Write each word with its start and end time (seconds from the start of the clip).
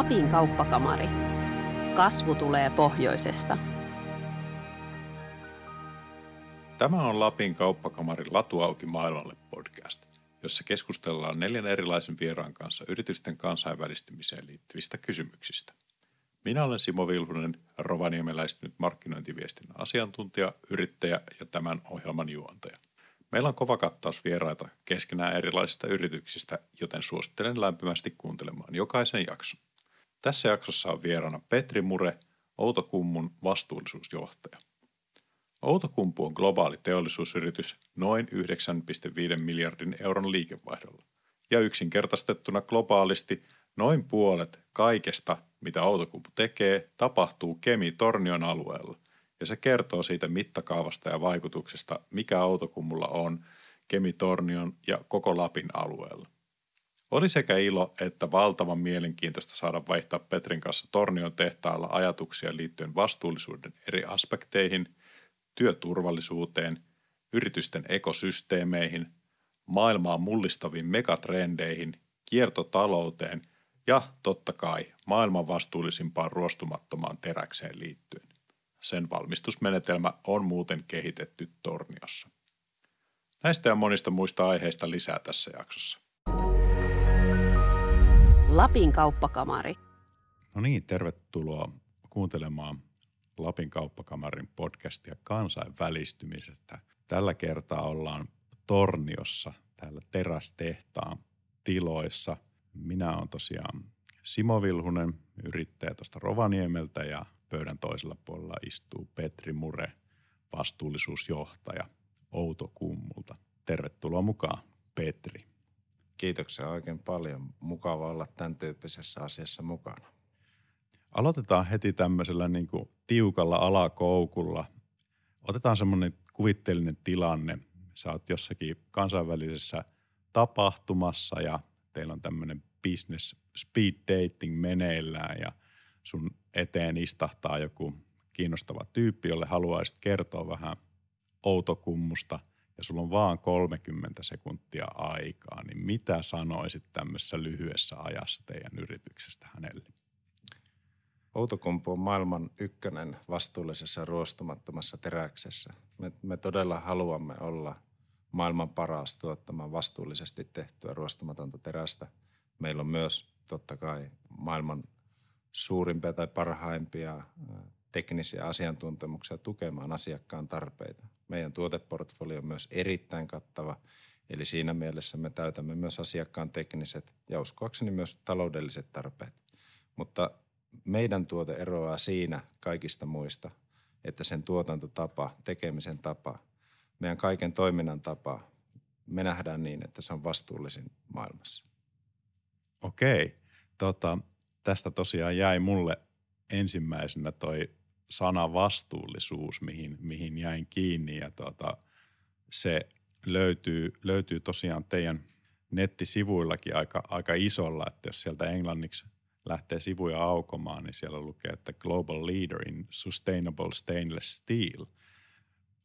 Lapin 0.00 0.28
kauppakamari. 0.28 1.08
Kasvu 1.96 2.34
tulee 2.34 2.70
pohjoisesta. 2.70 3.58
Tämä 6.78 7.02
on 7.02 7.20
Lapin 7.20 7.54
kauppakamarin 7.54 8.26
Latu 8.30 8.60
auki 8.60 8.86
maailmalle 8.86 9.36
podcast, 9.50 10.06
jossa 10.42 10.64
keskustellaan 10.64 11.40
neljän 11.40 11.66
erilaisen 11.66 12.16
vieraan 12.20 12.54
kanssa 12.54 12.84
yritysten 12.88 13.36
kansainvälistymiseen 13.36 14.46
liittyvistä 14.46 14.98
kysymyksistä. 14.98 15.72
Minä 16.44 16.64
olen 16.64 16.80
Simo 16.80 17.08
Vilhunen, 17.08 17.56
rovaniemeläistynyt 17.78 18.74
markkinointiviestinnän 18.78 19.80
asiantuntija, 19.80 20.52
yrittäjä 20.70 21.20
ja 21.40 21.46
tämän 21.46 21.82
ohjelman 21.90 22.28
juontaja. 22.28 22.76
Meillä 23.32 23.48
on 23.48 23.54
kova 23.54 23.76
kattaus 23.76 24.24
vieraita 24.24 24.68
keskenään 24.84 25.36
erilaisista 25.36 25.86
yrityksistä, 25.86 26.58
joten 26.80 27.02
suosittelen 27.02 27.60
lämpimästi 27.60 28.14
kuuntelemaan 28.18 28.74
jokaisen 28.74 29.24
jakson. 29.26 29.69
Tässä 30.22 30.48
jaksossa 30.48 30.92
on 30.92 31.02
vieraana 31.02 31.40
Petri 31.48 31.82
Mure, 31.82 32.18
Outokummun 32.58 33.34
vastuullisuusjohtaja. 33.42 34.58
Outokumpu 35.62 36.26
on 36.26 36.32
globaali 36.32 36.76
teollisuusyritys 36.82 37.76
noin 37.96 38.28
9,5 39.32 39.36
miljardin 39.36 39.96
euron 40.00 40.32
liikevaihdolla. 40.32 41.02
Ja 41.50 41.60
yksinkertaistettuna 41.60 42.60
globaalisti 42.60 43.42
noin 43.76 44.04
puolet 44.04 44.60
kaikesta, 44.72 45.36
mitä 45.60 45.82
Outokumpu 45.82 46.30
tekee, 46.34 46.90
tapahtuu 46.96 47.54
Kemi-Tornion 47.54 48.44
alueella. 48.44 48.98
Ja 49.40 49.46
se 49.46 49.56
kertoo 49.56 50.02
siitä 50.02 50.28
mittakaavasta 50.28 51.10
ja 51.10 51.20
vaikutuksesta, 51.20 52.00
mikä 52.10 52.44
Outokummulla 52.44 53.06
on 53.06 53.44
Kemi-Tornion 53.88 54.76
ja 54.86 55.04
koko 55.08 55.36
Lapin 55.36 55.68
alueella. 55.74 56.28
Oli 57.10 57.28
sekä 57.28 57.56
ilo 57.56 57.94
että 58.00 58.30
valtavan 58.30 58.78
mielenkiintoista 58.78 59.56
saada 59.56 59.82
vaihtaa 59.88 60.18
Petrin 60.18 60.60
kanssa 60.60 60.88
Tornion 60.92 61.32
tehtaalla 61.32 61.88
ajatuksia 61.90 62.56
liittyen 62.56 62.94
vastuullisuuden 62.94 63.72
eri 63.88 64.04
aspekteihin, 64.04 64.96
työturvallisuuteen, 65.54 66.84
yritysten 67.32 67.84
ekosysteemeihin, 67.88 69.06
maailmaa 69.66 70.18
mullistaviin 70.18 70.86
megatrendeihin, 70.86 71.92
kiertotalouteen 72.26 73.42
ja 73.86 74.02
totta 74.22 74.52
kai 74.52 74.92
maailman 75.06 75.46
vastuullisimpaan 75.46 76.32
ruostumattomaan 76.32 77.18
teräkseen 77.18 77.80
liittyen. 77.80 78.28
Sen 78.82 79.10
valmistusmenetelmä 79.10 80.12
on 80.26 80.44
muuten 80.44 80.84
kehitetty 80.88 81.50
Torniossa. 81.62 82.28
Näistä 83.44 83.68
ja 83.68 83.74
monista 83.74 84.10
muista 84.10 84.48
aiheista 84.48 84.90
lisää 84.90 85.18
tässä 85.18 85.50
jaksossa. 85.58 86.09
Lapin 88.52 88.92
kauppakamari. 88.92 89.74
No 90.54 90.60
niin, 90.60 90.86
tervetuloa 90.86 91.72
kuuntelemaan 92.10 92.82
Lapin 93.38 93.70
kauppakamarin 93.70 94.48
podcastia 94.56 95.16
kansainvälistymisestä. 95.24 96.78
Tällä 97.08 97.34
kertaa 97.34 97.82
ollaan 97.82 98.28
Torniossa, 98.66 99.52
täällä 99.76 100.00
terästehtaan 100.10 101.18
tiloissa. 101.64 102.36
Minä 102.74 103.16
olen 103.16 103.28
tosiaan 103.28 103.84
Simo 104.22 104.62
Vilhunen, 104.62 105.14
yrittäjä 105.44 105.94
tuosta 105.94 106.18
Rovaniemeltä 106.18 107.04
ja 107.04 107.26
pöydän 107.48 107.78
toisella 107.78 108.16
puolella 108.24 108.54
istuu 108.66 109.08
Petri 109.14 109.52
Mure, 109.52 109.92
vastuullisuusjohtaja 110.56 111.88
Outokummulta. 112.32 113.34
Tervetuloa 113.64 114.22
mukaan, 114.22 114.62
Petri. 114.94 115.49
Kiitoksia 116.20 116.68
oikein 116.68 116.98
paljon. 116.98 117.54
Mukava 117.60 118.10
olla 118.10 118.26
tämän 118.36 118.56
tyyppisessä 118.56 119.20
asiassa 119.20 119.62
mukana. 119.62 120.06
Aloitetaan 121.12 121.66
heti 121.66 121.92
tämmöisellä 121.92 122.48
niin 122.48 122.66
kuin 122.66 122.90
tiukalla 123.06 123.56
alakoukulla. 123.56 124.64
Otetaan 125.42 125.76
semmoinen 125.76 126.14
kuvitteellinen 126.32 126.96
tilanne. 127.04 127.58
Sä 127.94 128.12
oot 128.12 128.28
jossakin 128.28 128.76
kansainvälisessä 128.90 129.84
tapahtumassa 130.32 131.40
ja 131.40 131.60
teillä 131.92 132.12
on 132.12 132.20
tämmöinen 132.20 132.62
business 132.88 133.36
speed 133.56 133.94
dating 134.08 134.60
meneillään 134.60 135.40
ja 135.40 135.52
sun 136.02 136.30
eteen 136.54 136.96
istahtaa 136.96 137.58
joku 137.58 137.92
kiinnostava 138.32 138.86
tyyppi, 138.92 139.28
jolle 139.28 139.46
haluaisit 139.46 139.96
kertoa 140.00 140.48
vähän 140.48 140.76
outokummusta– 141.42 142.38
ja 142.80 142.84
sulla 142.84 143.00
on 143.00 143.10
vaan 143.10 143.38
30 143.38 144.22
sekuntia 144.22 144.86
aikaa, 144.94 145.62
niin 145.62 145.78
mitä 145.78 146.22
sanoisit 146.22 146.84
tämmöisessä 146.92 147.42
lyhyessä 147.42 147.96
ajassa 147.98 148.42
teidän 148.46 148.78
yrityksestä 148.78 149.48
hänelle? 149.54 149.84
Outokumpu 151.34 151.92
on 151.92 151.98
maailman 151.98 152.50
ykkönen 152.60 153.16
vastuullisessa 153.28 154.04
ruostumattomassa 154.04 154.98
teräksessä. 154.98 155.74
Me, 155.98 156.12
me 156.22 156.36
todella 156.36 156.80
haluamme 156.80 157.34
olla 157.40 157.76
maailman 158.32 158.68
paras 158.68 159.16
tuottamaan 159.16 159.72
vastuullisesti 159.72 160.44
tehtyä 160.44 160.94
ruostumatonta 160.94 161.58
terästä. 161.58 162.06
Meillä 162.58 162.80
on 162.80 162.86
myös 162.86 163.34
totta 163.48 163.76
kai 163.76 164.10
maailman 164.38 164.82
suurimpia 165.52 166.12
tai 166.12 166.26
parhaimpia 166.26 167.22
teknisiä 167.92 168.44
asiantuntemuksia 168.44 169.38
tukemaan 169.38 169.92
asiakkaan 169.92 170.48
tarpeita. 170.48 171.04
Meidän 171.28 171.52
tuoteportfolio 171.52 172.38
on 172.38 172.46
myös 172.46 172.68
erittäin 172.70 173.28
kattava, 173.28 173.76
eli 174.30 174.44
siinä 174.44 174.74
mielessä 174.74 175.16
me 175.16 175.30
täytämme 175.30 175.74
myös 175.74 176.00
asiakkaan 176.00 176.50
tekniset 176.50 177.14
ja 177.28 177.40
uskoakseni 177.40 177.90
myös 177.90 178.18
taloudelliset 178.24 178.86
tarpeet. 178.92 179.34
Mutta 179.96 180.30
meidän 180.84 181.26
tuote 181.26 181.52
eroaa 181.52 181.98
siinä 181.98 182.40
kaikista 182.60 183.06
muista, 183.06 183.50
että 184.04 184.24
sen 184.24 184.42
tuotantotapa, 184.42 185.36
tekemisen 185.44 185.98
tapa, 185.98 186.38
meidän 186.98 187.16
kaiken 187.16 187.52
toiminnan 187.52 188.00
tapa, 188.00 188.50
me 189.06 189.24
nähdään 189.24 189.62
niin, 189.62 189.84
että 189.84 190.02
se 190.02 190.12
on 190.12 190.24
vastuullisin 190.24 190.90
maailmassa. 191.14 191.64
Okei. 192.82 193.36
Tota, 193.78 194.18
tästä 194.64 194.90
tosiaan 194.90 195.36
jäi 195.36 195.58
mulle 195.58 195.98
ensimmäisenä 196.50 197.32
toi 197.32 197.70
sana 198.10 198.52
vastuullisuus, 198.52 199.60
mihin, 199.60 199.98
mihin 200.00 200.38
jäin 200.38 200.66
kiinni. 200.70 201.16
Ja 201.16 201.30
tota, 201.30 201.76
se 202.52 202.80
löytyy, 203.26 203.92
löytyy 204.04 204.40
tosiaan 204.40 204.84
teidän 204.84 205.24
nettisivuillakin 205.70 206.76
aika, 206.76 207.02
aika 207.08 207.34
isolla, 207.34 207.84
että 207.86 208.08
jos 208.08 208.22
sieltä 208.22 208.50
englanniksi 208.50 209.06
lähtee 209.44 209.80
sivuja 209.80 210.22
aukomaan, 210.22 210.84
niin 210.84 210.94
siellä 210.94 211.20
lukee, 211.20 211.52
että 211.52 211.72
Global 211.72 212.26
Leader 212.26 212.68
in 212.68 212.86
Sustainable 212.90 213.74
Stainless 213.74 214.34
Steel– 214.34 214.86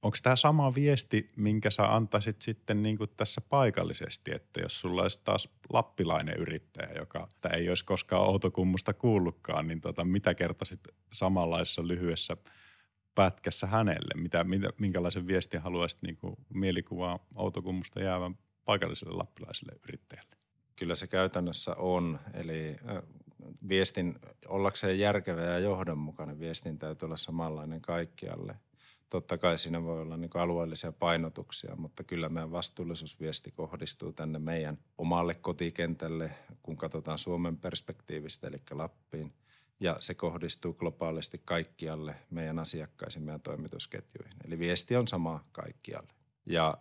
onko 0.06 0.18
tämä 0.24 0.36
sama 0.36 0.76
viesti, 0.76 1.32
minkä 1.36 1.70
sä 1.70 1.96
antaisit 1.96 2.42
sitten 2.42 2.84
niin 2.84 2.98
kuin 2.98 3.10
tässä 3.18 3.42
paikallisesti, 3.42 4.32
että 4.36 4.62
jos 4.62 4.80
sulla 4.80 5.02
olisi 5.02 5.22
taas 5.24 5.50
lappilainen 5.74 6.36
yrittäjä, 6.38 6.90
joka 6.96 7.28
ei 7.54 7.70
olisi 7.70 7.86
koskaan 7.86 8.28
Outokummusta 8.28 8.94
kuullutkaan, 8.94 9.68
niin 9.68 9.82
tota, 9.82 10.06
mitä 10.06 10.34
kertaisit 10.34 10.80
samanlaisessa 11.14 11.88
lyhyessä 11.88 12.38
pätkässä 13.16 13.68
hänelle? 13.68 14.22
Mitä, 14.22 14.44
mitä, 14.44 14.70
minkälaisen 14.80 15.28
viestin 15.28 15.62
haluaisit 15.62 16.02
niin 16.02 16.18
kuin 16.18 16.36
mielikuvaa 16.54 17.20
Outokummusta 17.36 18.04
jäävän 18.04 18.38
paikalliselle 18.66 19.18
lappilaiselle 19.18 19.80
yrittäjälle? 19.84 20.36
Kyllä 20.76 20.96
se 20.96 21.08
käytännössä 21.08 21.76
on, 21.78 22.20
eli 22.34 22.76
viestin 23.70 24.20
ollakseen 24.48 25.00
järkevä 25.00 25.42
ja 25.42 25.60
johdonmukainen 25.60 26.40
viestin 26.40 26.80
täytyy 26.80 27.06
olla 27.06 27.18
samanlainen 27.18 27.82
kaikkialle– 27.82 28.56
totta 29.10 29.38
kai 29.38 29.58
siinä 29.58 29.84
voi 29.84 30.02
olla 30.02 30.18
niin 30.18 30.32
alueellisia 30.34 30.92
painotuksia, 30.92 31.76
mutta 31.76 32.04
kyllä 32.04 32.30
meidän 32.30 32.52
vastuullisuusviesti 32.52 33.52
kohdistuu 33.52 34.14
tänne 34.14 34.40
meidän 34.40 34.78
omalle 34.98 35.36
kotikentälle, 35.36 36.32
kun 36.64 36.78
katsotaan 36.78 37.18
Suomen 37.18 37.58
perspektiivistä, 37.58 38.48
eli 38.48 38.58
Lappiin. 38.72 39.34
Ja 39.80 39.98
se 40.00 40.14
kohdistuu 40.14 40.74
globaalisti 40.74 41.42
kaikkialle 41.46 42.16
meidän 42.30 42.60
asiakkaisiin, 42.60 43.24
meidän 43.24 43.42
toimitusketjuihin. 43.42 44.38
Eli 44.48 44.60
viesti 44.60 44.96
on 44.96 45.08
sama 45.08 45.44
kaikkialle. 45.52 46.14
Ja 46.46 46.78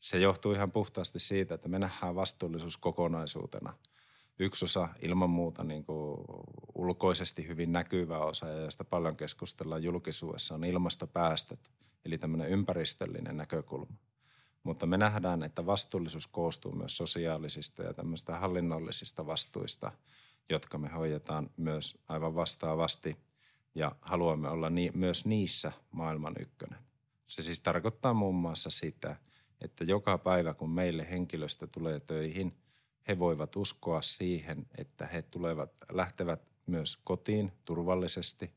se 0.00 0.18
johtuu 0.18 0.52
ihan 0.52 0.72
puhtaasti 0.72 1.18
siitä, 1.18 1.54
että 1.54 1.68
me 1.68 1.78
nähdään 1.78 2.14
vastuullisuus 2.14 2.76
kokonaisuutena– 2.76 3.74
yksi 4.38 4.64
osa 4.64 4.88
ilman 5.02 5.30
muuta 5.30 5.64
niin 5.64 5.84
kuin 5.84 6.24
ulkoisesti 6.74 7.48
hyvin 7.48 7.72
näkyvä 7.72 8.18
osa 8.18 8.48
ja 8.48 8.60
josta 8.60 8.84
paljon 8.84 9.16
keskustellaan 9.16 9.82
julkisuudessa 9.82 10.54
on 10.54 10.64
ilmastopäästöt, 10.64 11.70
eli 12.04 12.18
tämmöinen 12.18 12.48
ympäristöllinen 12.48 13.36
näkökulma. 13.36 13.96
Mutta 14.62 14.86
me 14.86 14.96
nähdään, 14.96 15.42
että 15.42 15.66
vastuullisuus 15.66 16.26
koostuu 16.26 16.72
myös 16.72 16.96
sosiaalisista 16.96 17.82
ja 17.82 17.94
tämmöistä 17.94 18.38
hallinnollisista 18.38 19.26
vastuista, 19.26 19.92
jotka 20.50 20.78
me 20.78 20.88
hoidetaan 20.88 21.50
myös 21.56 21.98
aivan 22.08 22.34
vastaavasti 22.34 23.16
ja 23.74 23.96
haluamme 24.00 24.48
olla 24.48 24.70
ni- 24.70 24.92
myös 24.94 25.26
niissä 25.26 25.72
maailman 25.90 26.34
ykkönen. 26.40 26.78
Se 27.26 27.42
siis 27.42 27.60
tarkoittaa 27.60 28.14
muun 28.14 28.34
muassa 28.34 28.70
sitä, 28.70 29.16
että 29.60 29.84
joka 29.84 30.18
päivä 30.18 30.54
kun 30.54 30.70
meille 30.70 31.10
henkilöstö 31.10 31.66
tulee 31.66 32.00
töihin– 32.00 32.56
he 33.08 33.18
voivat 33.18 33.56
uskoa 33.56 34.00
siihen, 34.00 34.66
että 34.78 35.06
he 35.06 35.22
tulevat, 35.22 35.72
lähtevät 35.92 36.42
myös 36.66 36.96
kotiin 37.04 37.52
turvallisesti 37.64 38.50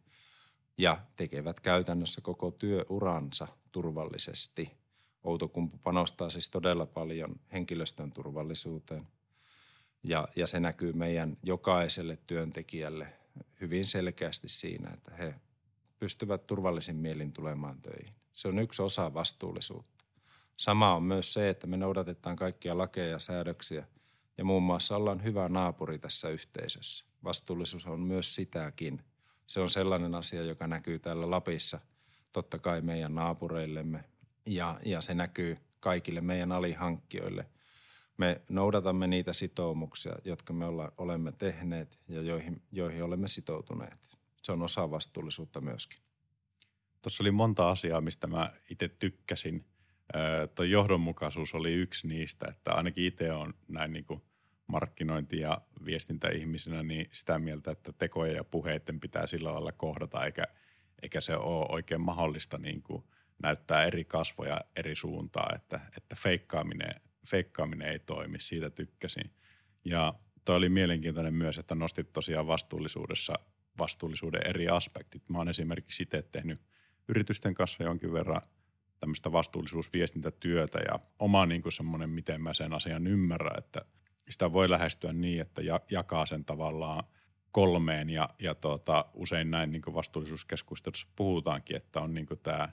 ja 0.77 0.97
tekevät 1.15 1.59
käytännössä 1.59 2.21
koko 2.21 2.51
työuransa 2.51 3.47
turvallisesti. 3.71 4.71
Outokumpu 5.23 5.77
panostaa 5.77 6.29
siis 6.29 6.49
todella 6.49 6.85
paljon 6.85 7.35
henkilöstön 7.53 8.11
turvallisuuteen 8.11 9.07
ja, 10.03 10.27
ja 10.35 10.47
se 10.47 10.59
näkyy 10.59 10.93
meidän 10.93 11.37
jokaiselle 11.43 12.17
työntekijälle 12.27 13.13
hyvin 13.61 13.85
selkeästi 13.85 14.49
siinä, 14.49 14.89
että 14.93 15.11
he 15.15 15.35
pystyvät 15.99 16.47
turvallisin 16.47 16.95
mielin 16.95 17.33
tulemaan 17.33 17.81
töihin. 17.81 18.13
Se 18.31 18.47
on 18.47 18.59
yksi 18.59 18.81
osa 18.81 19.13
vastuullisuutta. 19.13 20.05
Sama 20.57 20.95
on 20.95 21.03
myös 21.03 21.33
se, 21.33 21.49
että 21.49 21.67
me 21.67 21.77
noudatetaan 21.77 22.35
kaikkia 22.35 22.77
lakeja 22.77 23.09
ja 23.09 23.19
säädöksiä 23.19 23.87
ja 24.37 24.45
muun 24.45 24.63
muassa 24.63 24.95
ollaan 24.95 25.23
hyvä 25.23 25.49
naapuri 25.49 25.99
tässä 25.99 26.29
yhteisössä. 26.29 27.05
Vastuullisuus 27.23 27.85
on 27.85 27.99
myös 27.99 28.35
sitäkin. 28.35 29.01
Se 29.47 29.59
on 29.59 29.69
sellainen 29.69 30.15
asia, 30.15 30.43
joka 30.43 30.67
näkyy 30.67 30.99
täällä 30.99 31.31
Lapissa 31.31 31.79
totta 32.31 32.59
kai 32.59 32.81
meidän 32.81 33.15
naapureillemme 33.15 34.03
ja, 34.45 34.79
ja 34.85 35.01
se 35.01 35.13
näkyy 35.13 35.57
kaikille 35.79 36.21
meidän 36.21 36.51
alihankkijoille. 36.51 37.45
Me 38.17 38.41
noudatamme 38.49 39.07
niitä 39.07 39.33
sitoumuksia, 39.33 40.15
jotka 40.25 40.53
me 40.53 40.65
olla, 40.65 40.91
olemme 40.97 41.31
tehneet 41.31 41.99
ja 42.07 42.21
joihin, 42.21 42.61
joihin 42.71 43.03
olemme 43.03 43.27
sitoutuneet. 43.27 44.17
Se 44.41 44.51
on 44.51 44.61
osa 44.61 44.91
vastuullisuutta 44.91 45.61
myöskin. 45.61 45.99
Tuossa 47.01 47.23
oli 47.23 47.31
monta 47.31 47.69
asiaa, 47.69 48.01
mistä 48.01 48.27
mä 48.27 48.53
itse 48.69 48.87
tykkäsin. 48.87 49.65
Tuo 50.55 50.65
johdonmukaisuus 50.65 51.53
oli 51.53 51.73
yksi 51.73 52.07
niistä, 52.07 52.47
että 52.49 52.73
ainakin 52.73 53.05
itse 53.05 53.31
on 53.31 53.53
näin 53.67 53.93
niin 53.93 54.05
kuin 54.05 54.21
markkinointi- 54.67 55.39
ja 55.39 55.61
viestintäihmisenä 55.85 56.83
niin 56.83 57.09
sitä 57.11 57.39
mieltä, 57.39 57.71
että 57.71 57.93
tekoja 57.93 58.33
ja 58.33 58.43
puheiden 58.43 58.99
pitää 58.99 59.27
sillä 59.27 59.53
lailla 59.53 59.71
kohdata, 59.71 60.25
eikä, 60.25 60.43
eikä 61.01 61.21
se 61.21 61.35
ole 61.35 61.65
oikein 61.69 62.01
mahdollista 62.01 62.57
niin 62.57 62.81
kuin 62.81 63.03
näyttää 63.43 63.83
eri 63.83 64.05
kasvoja 64.05 64.61
eri 64.75 64.95
suuntaan, 64.95 65.55
että, 65.55 65.79
että 65.97 66.15
feikkaaminen, 66.15 67.01
feikkaaminen 67.27 67.87
ei 67.87 67.99
toimi, 67.99 68.39
siitä 68.39 68.69
tykkäsin. 68.69 69.31
Ja 69.85 70.13
toi 70.45 70.55
oli 70.55 70.69
mielenkiintoinen 70.69 71.33
myös, 71.33 71.57
että 71.57 71.75
nostit 71.75 72.13
tosiaan 72.13 72.47
vastuullisuudessa 72.47 73.33
vastuullisuuden 73.79 74.47
eri 74.47 74.67
aspektit. 74.67 75.29
Mä 75.29 75.37
oon 75.37 75.49
esimerkiksi 75.49 76.03
itse 76.03 76.21
tehnyt 76.21 76.61
yritysten 77.07 77.53
kanssa 77.53 77.83
jonkin 77.83 78.13
verran 78.13 78.41
tämmöistä 78.99 79.31
vastuullisuusviestintätyötä 79.31 80.79
ja 80.79 80.99
oma 81.19 81.45
niin 81.45 81.71
semmoinen, 81.71 82.09
miten 82.09 82.41
mä 82.41 82.53
sen 82.53 82.73
asian 82.73 83.07
ymmärrän, 83.07 83.57
että 83.57 83.81
sitä 84.29 84.53
voi 84.53 84.69
lähestyä 84.69 85.13
niin, 85.13 85.41
että 85.41 85.61
jakaa 85.91 86.25
sen 86.25 86.45
tavallaan 86.45 87.03
kolmeen 87.51 88.09
ja, 88.09 88.29
ja 88.39 88.55
tota, 88.55 89.05
usein 89.13 89.51
näin 89.51 89.71
niin 89.71 89.93
vastuullisuuskeskustelussa 89.93 91.07
puhutaankin, 91.15 91.77
että 91.77 92.01
on 92.01 92.13
niin 92.13 92.27
tämä 92.43 92.69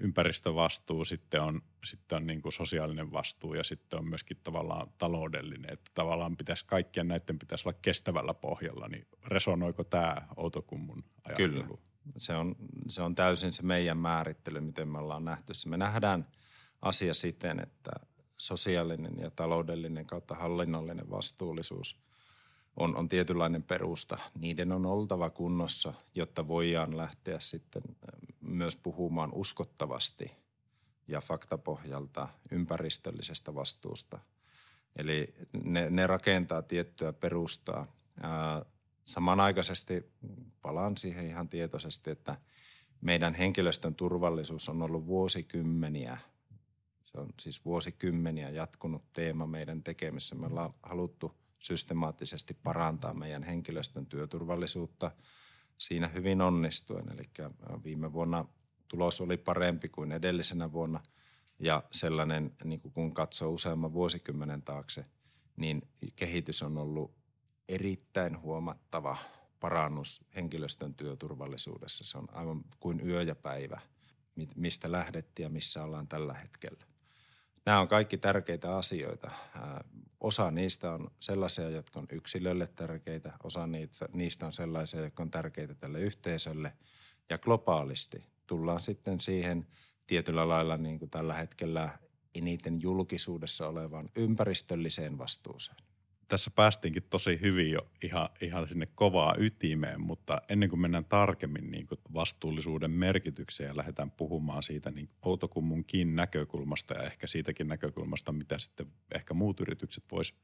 ympäristövastuu, 0.00 1.04
sitten 1.04 1.42
on, 1.42 1.62
sitten 1.84 2.16
on 2.16 2.26
niin 2.26 2.42
sosiaalinen 2.48 3.12
vastuu 3.12 3.54
ja 3.54 3.64
sitten 3.64 3.98
on 3.98 4.08
myöskin 4.08 4.36
tavallaan 4.44 4.92
taloudellinen, 4.98 5.72
että 5.72 5.90
tavallaan 5.94 6.36
pitäisi 6.36 6.66
kaikkien 6.66 7.08
näiden 7.08 7.38
pitäisi 7.38 7.68
olla 7.68 7.78
kestävällä 7.82 8.34
pohjalla, 8.34 8.88
niin 8.88 9.06
resonoiko 9.26 9.84
tämä 9.84 10.16
Outokummun 10.36 11.04
ajattelu? 11.24 11.52
Kyllä, 11.52 11.78
se 12.18 12.34
on, 12.34 12.56
se 12.88 13.02
on 13.02 13.14
täysin 13.14 13.52
se 13.52 13.62
meidän 13.62 13.98
määrittely, 13.98 14.60
miten 14.60 14.88
me 14.88 14.98
ollaan 14.98 15.24
nähty 15.24 15.54
se. 15.54 15.68
Me 15.68 15.76
nähdään 15.76 16.26
asia 16.82 17.14
siten, 17.14 17.60
että 17.60 17.90
sosiaalinen 18.40 19.12
ja 19.18 19.30
taloudellinen 19.30 20.06
kautta 20.06 20.34
hallinnollinen 20.34 21.10
vastuullisuus 21.10 22.00
on, 22.76 22.96
on 22.96 23.08
tietynlainen 23.08 23.62
perusta. 23.62 24.18
Niiden 24.38 24.72
on 24.72 24.86
oltava 24.86 25.30
kunnossa, 25.30 25.94
jotta 26.14 26.48
voidaan 26.48 26.96
lähteä 26.96 27.40
sitten 27.40 27.82
myös 28.40 28.76
puhumaan 28.76 29.30
uskottavasti 29.34 30.32
ja 31.08 31.20
faktapohjalta 31.20 32.28
ympäristöllisestä 32.50 33.54
vastuusta. 33.54 34.18
Eli 34.96 35.34
ne, 35.64 35.90
ne 35.90 36.06
rakentaa 36.06 36.62
tiettyä 36.62 37.12
perustaa. 37.12 37.86
Ää, 38.22 38.64
samanaikaisesti 39.04 40.12
palaan 40.62 40.96
siihen 40.96 41.26
ihan 41.26 41.48
tietoisesti, 41.48 42.10
että 42.10 42.36
meidän 43.00 43.34
henkilöstön 43.34 43.94
turvallisuus 43.94 44.68
on 44.68 44.82
ollut 44.82 45.06
vuosikymmeniä– 45.06 46.18
se 47.12 47.20
on 47.20 47.28
siis 47.40 47.64
vuosikymmeniä 47.64 48.50
jatkunut 48.50 49.12
teema 49.12 49.46
meidän 49.46 49.82
tekemisessä. 49.82 50.34
Me 50.34 50.46
ollaan 50.46 50.74
haluttu 50.82 51.40
systemaattisesti 51.58 52.54
parantaa 52.54 53.14
meidän 53.14 53.42
henkilöstön 53.42 54.06
työturvallisuutta 54.06 55.10
siinä 55.78 56.08
hyvin 56.08 56.40
onnistuen. 56.40 57.12
Eli 57.12 57.30
viime 57.84 58.12
vuonna 58.12 58.44
tulos 58.88 59.20
oli 59.20 59.36
parempi 59.36 59.88
kuin 59.88 60.12
edellisenä 60.12 60.72
vuonna 60.72 61.00
ja 61.58 61.82
sellainen, 61.90 62.56
niin 62.64 62.80
kun 62.80 63.14
katsoo 63.14 63.50
useamman 63.50 63.92
vuosikymmenen 63.92 64.62
taakse, 64.62 65.04
niin 65.56 65.88
kehitys 66.16 66.62
on 66.62 66.78
ollut 66.78 67.14
erittäin 67.68 68.40
huomattava 68.40 69.16
parannus 69.60 70.24
henkilöstön 70.36 70.94
työturvallisuudessa. 70.94 72.04
Se 72.04 72.18
on 72.18 72.28
aivan 72.32 72.64
kuin 72.80 73.08
yö 73.08 73.22
ja 73.22 73.34
päivä, 73.34 73.80
mistä 74.56 74.92
lähdettiin 74.92 75.44
ja 75.44 75.50
missä 75.50 75.84
ollaan 75.84 76.08
tällä 76.08 76.34
hetkellä. 76.34 76.89
Nämä 77.70 77.80
on 77.80 77.88
kaikki 77.88 78.18
tärkeitä 78.18 78.76
asioita. 78.76 79.30
Osa 80.20 80.50
niistä 80.50 80.92
on 80.92 81.10
sellaisia, 81.18 81.70
jotka 81.70 82.00
on 82.00 82.06
yksilölle 82.12 82.66
tärkeitä, 82.66 83.32
osa 83.42 83.68
niistä 84.12 84.46
on 84.46 84.52
sellaisia, 84.52 85.00
jotka 85.00 85.22
on 85.22 85.30
tärkeitä 85.30 85.74
tälle 85.74 86.00
yhteisölle. 86.00 86.72
Ja 87.28 87.38
globaalisti 87.38 88.24
tullaan 88.46 88.80
sitten 88.80 89.20
siihen 89.20 89.66
tietyllä 90.06 90.48
lailla 90.48 90.76
niin 90.76 90.98
kuin 90.98 91.10
tällä 91.10 91.34
hetkellä 91.34 91.98
eniten 92.34 92.82
julkisuudessa 92.82 93.68
olevaan 93.68 94.10
ympäristölliseen 94.16 95.18
vastuuseen 95.18 95.78
tässä 96.30 96.50
päästiinkin 96.50 97.02
tosi 97.10 97.40
hyvin 97.40 97.70
jo 97.70 97.90
ihan, 98.02 98.28
ihan 98.40 98.68
sinne 98.68 98.86
kovaa 98.94 99.34
ytimeen, 99.38 100.00
mutta 100.00 100.42
ennen 100.48 100.68
kuin 100.68 100.80
mennään 100.80 101.04
tarkemmin 101.04 101.70
niin 101.70 101.86
kuin 101.86 101.98
vastuullisuuden 102.14 102.90
merkitykseen 102.90 103.68
ja 103.68 103.76
lähdetään 103.76 104.10
puhumaan 104.10 104.62
siitä 104.62 104.90
niin 104.90 105.08
Outokummunkin 105.22 106.16
näkökulmasta 106.16 106.94
ja 106.94 107.02
ehkä 107.02 107.26
siitäkin 107.26 107.68
näkökulmasta, 107.68 108.32
mitä 108.32 108.58
sitten 108.58 108.86
ehkä 109.14 109.34
muut 109.34 109.60
yritykset 109.60 110.04
vois, 110.12 110.34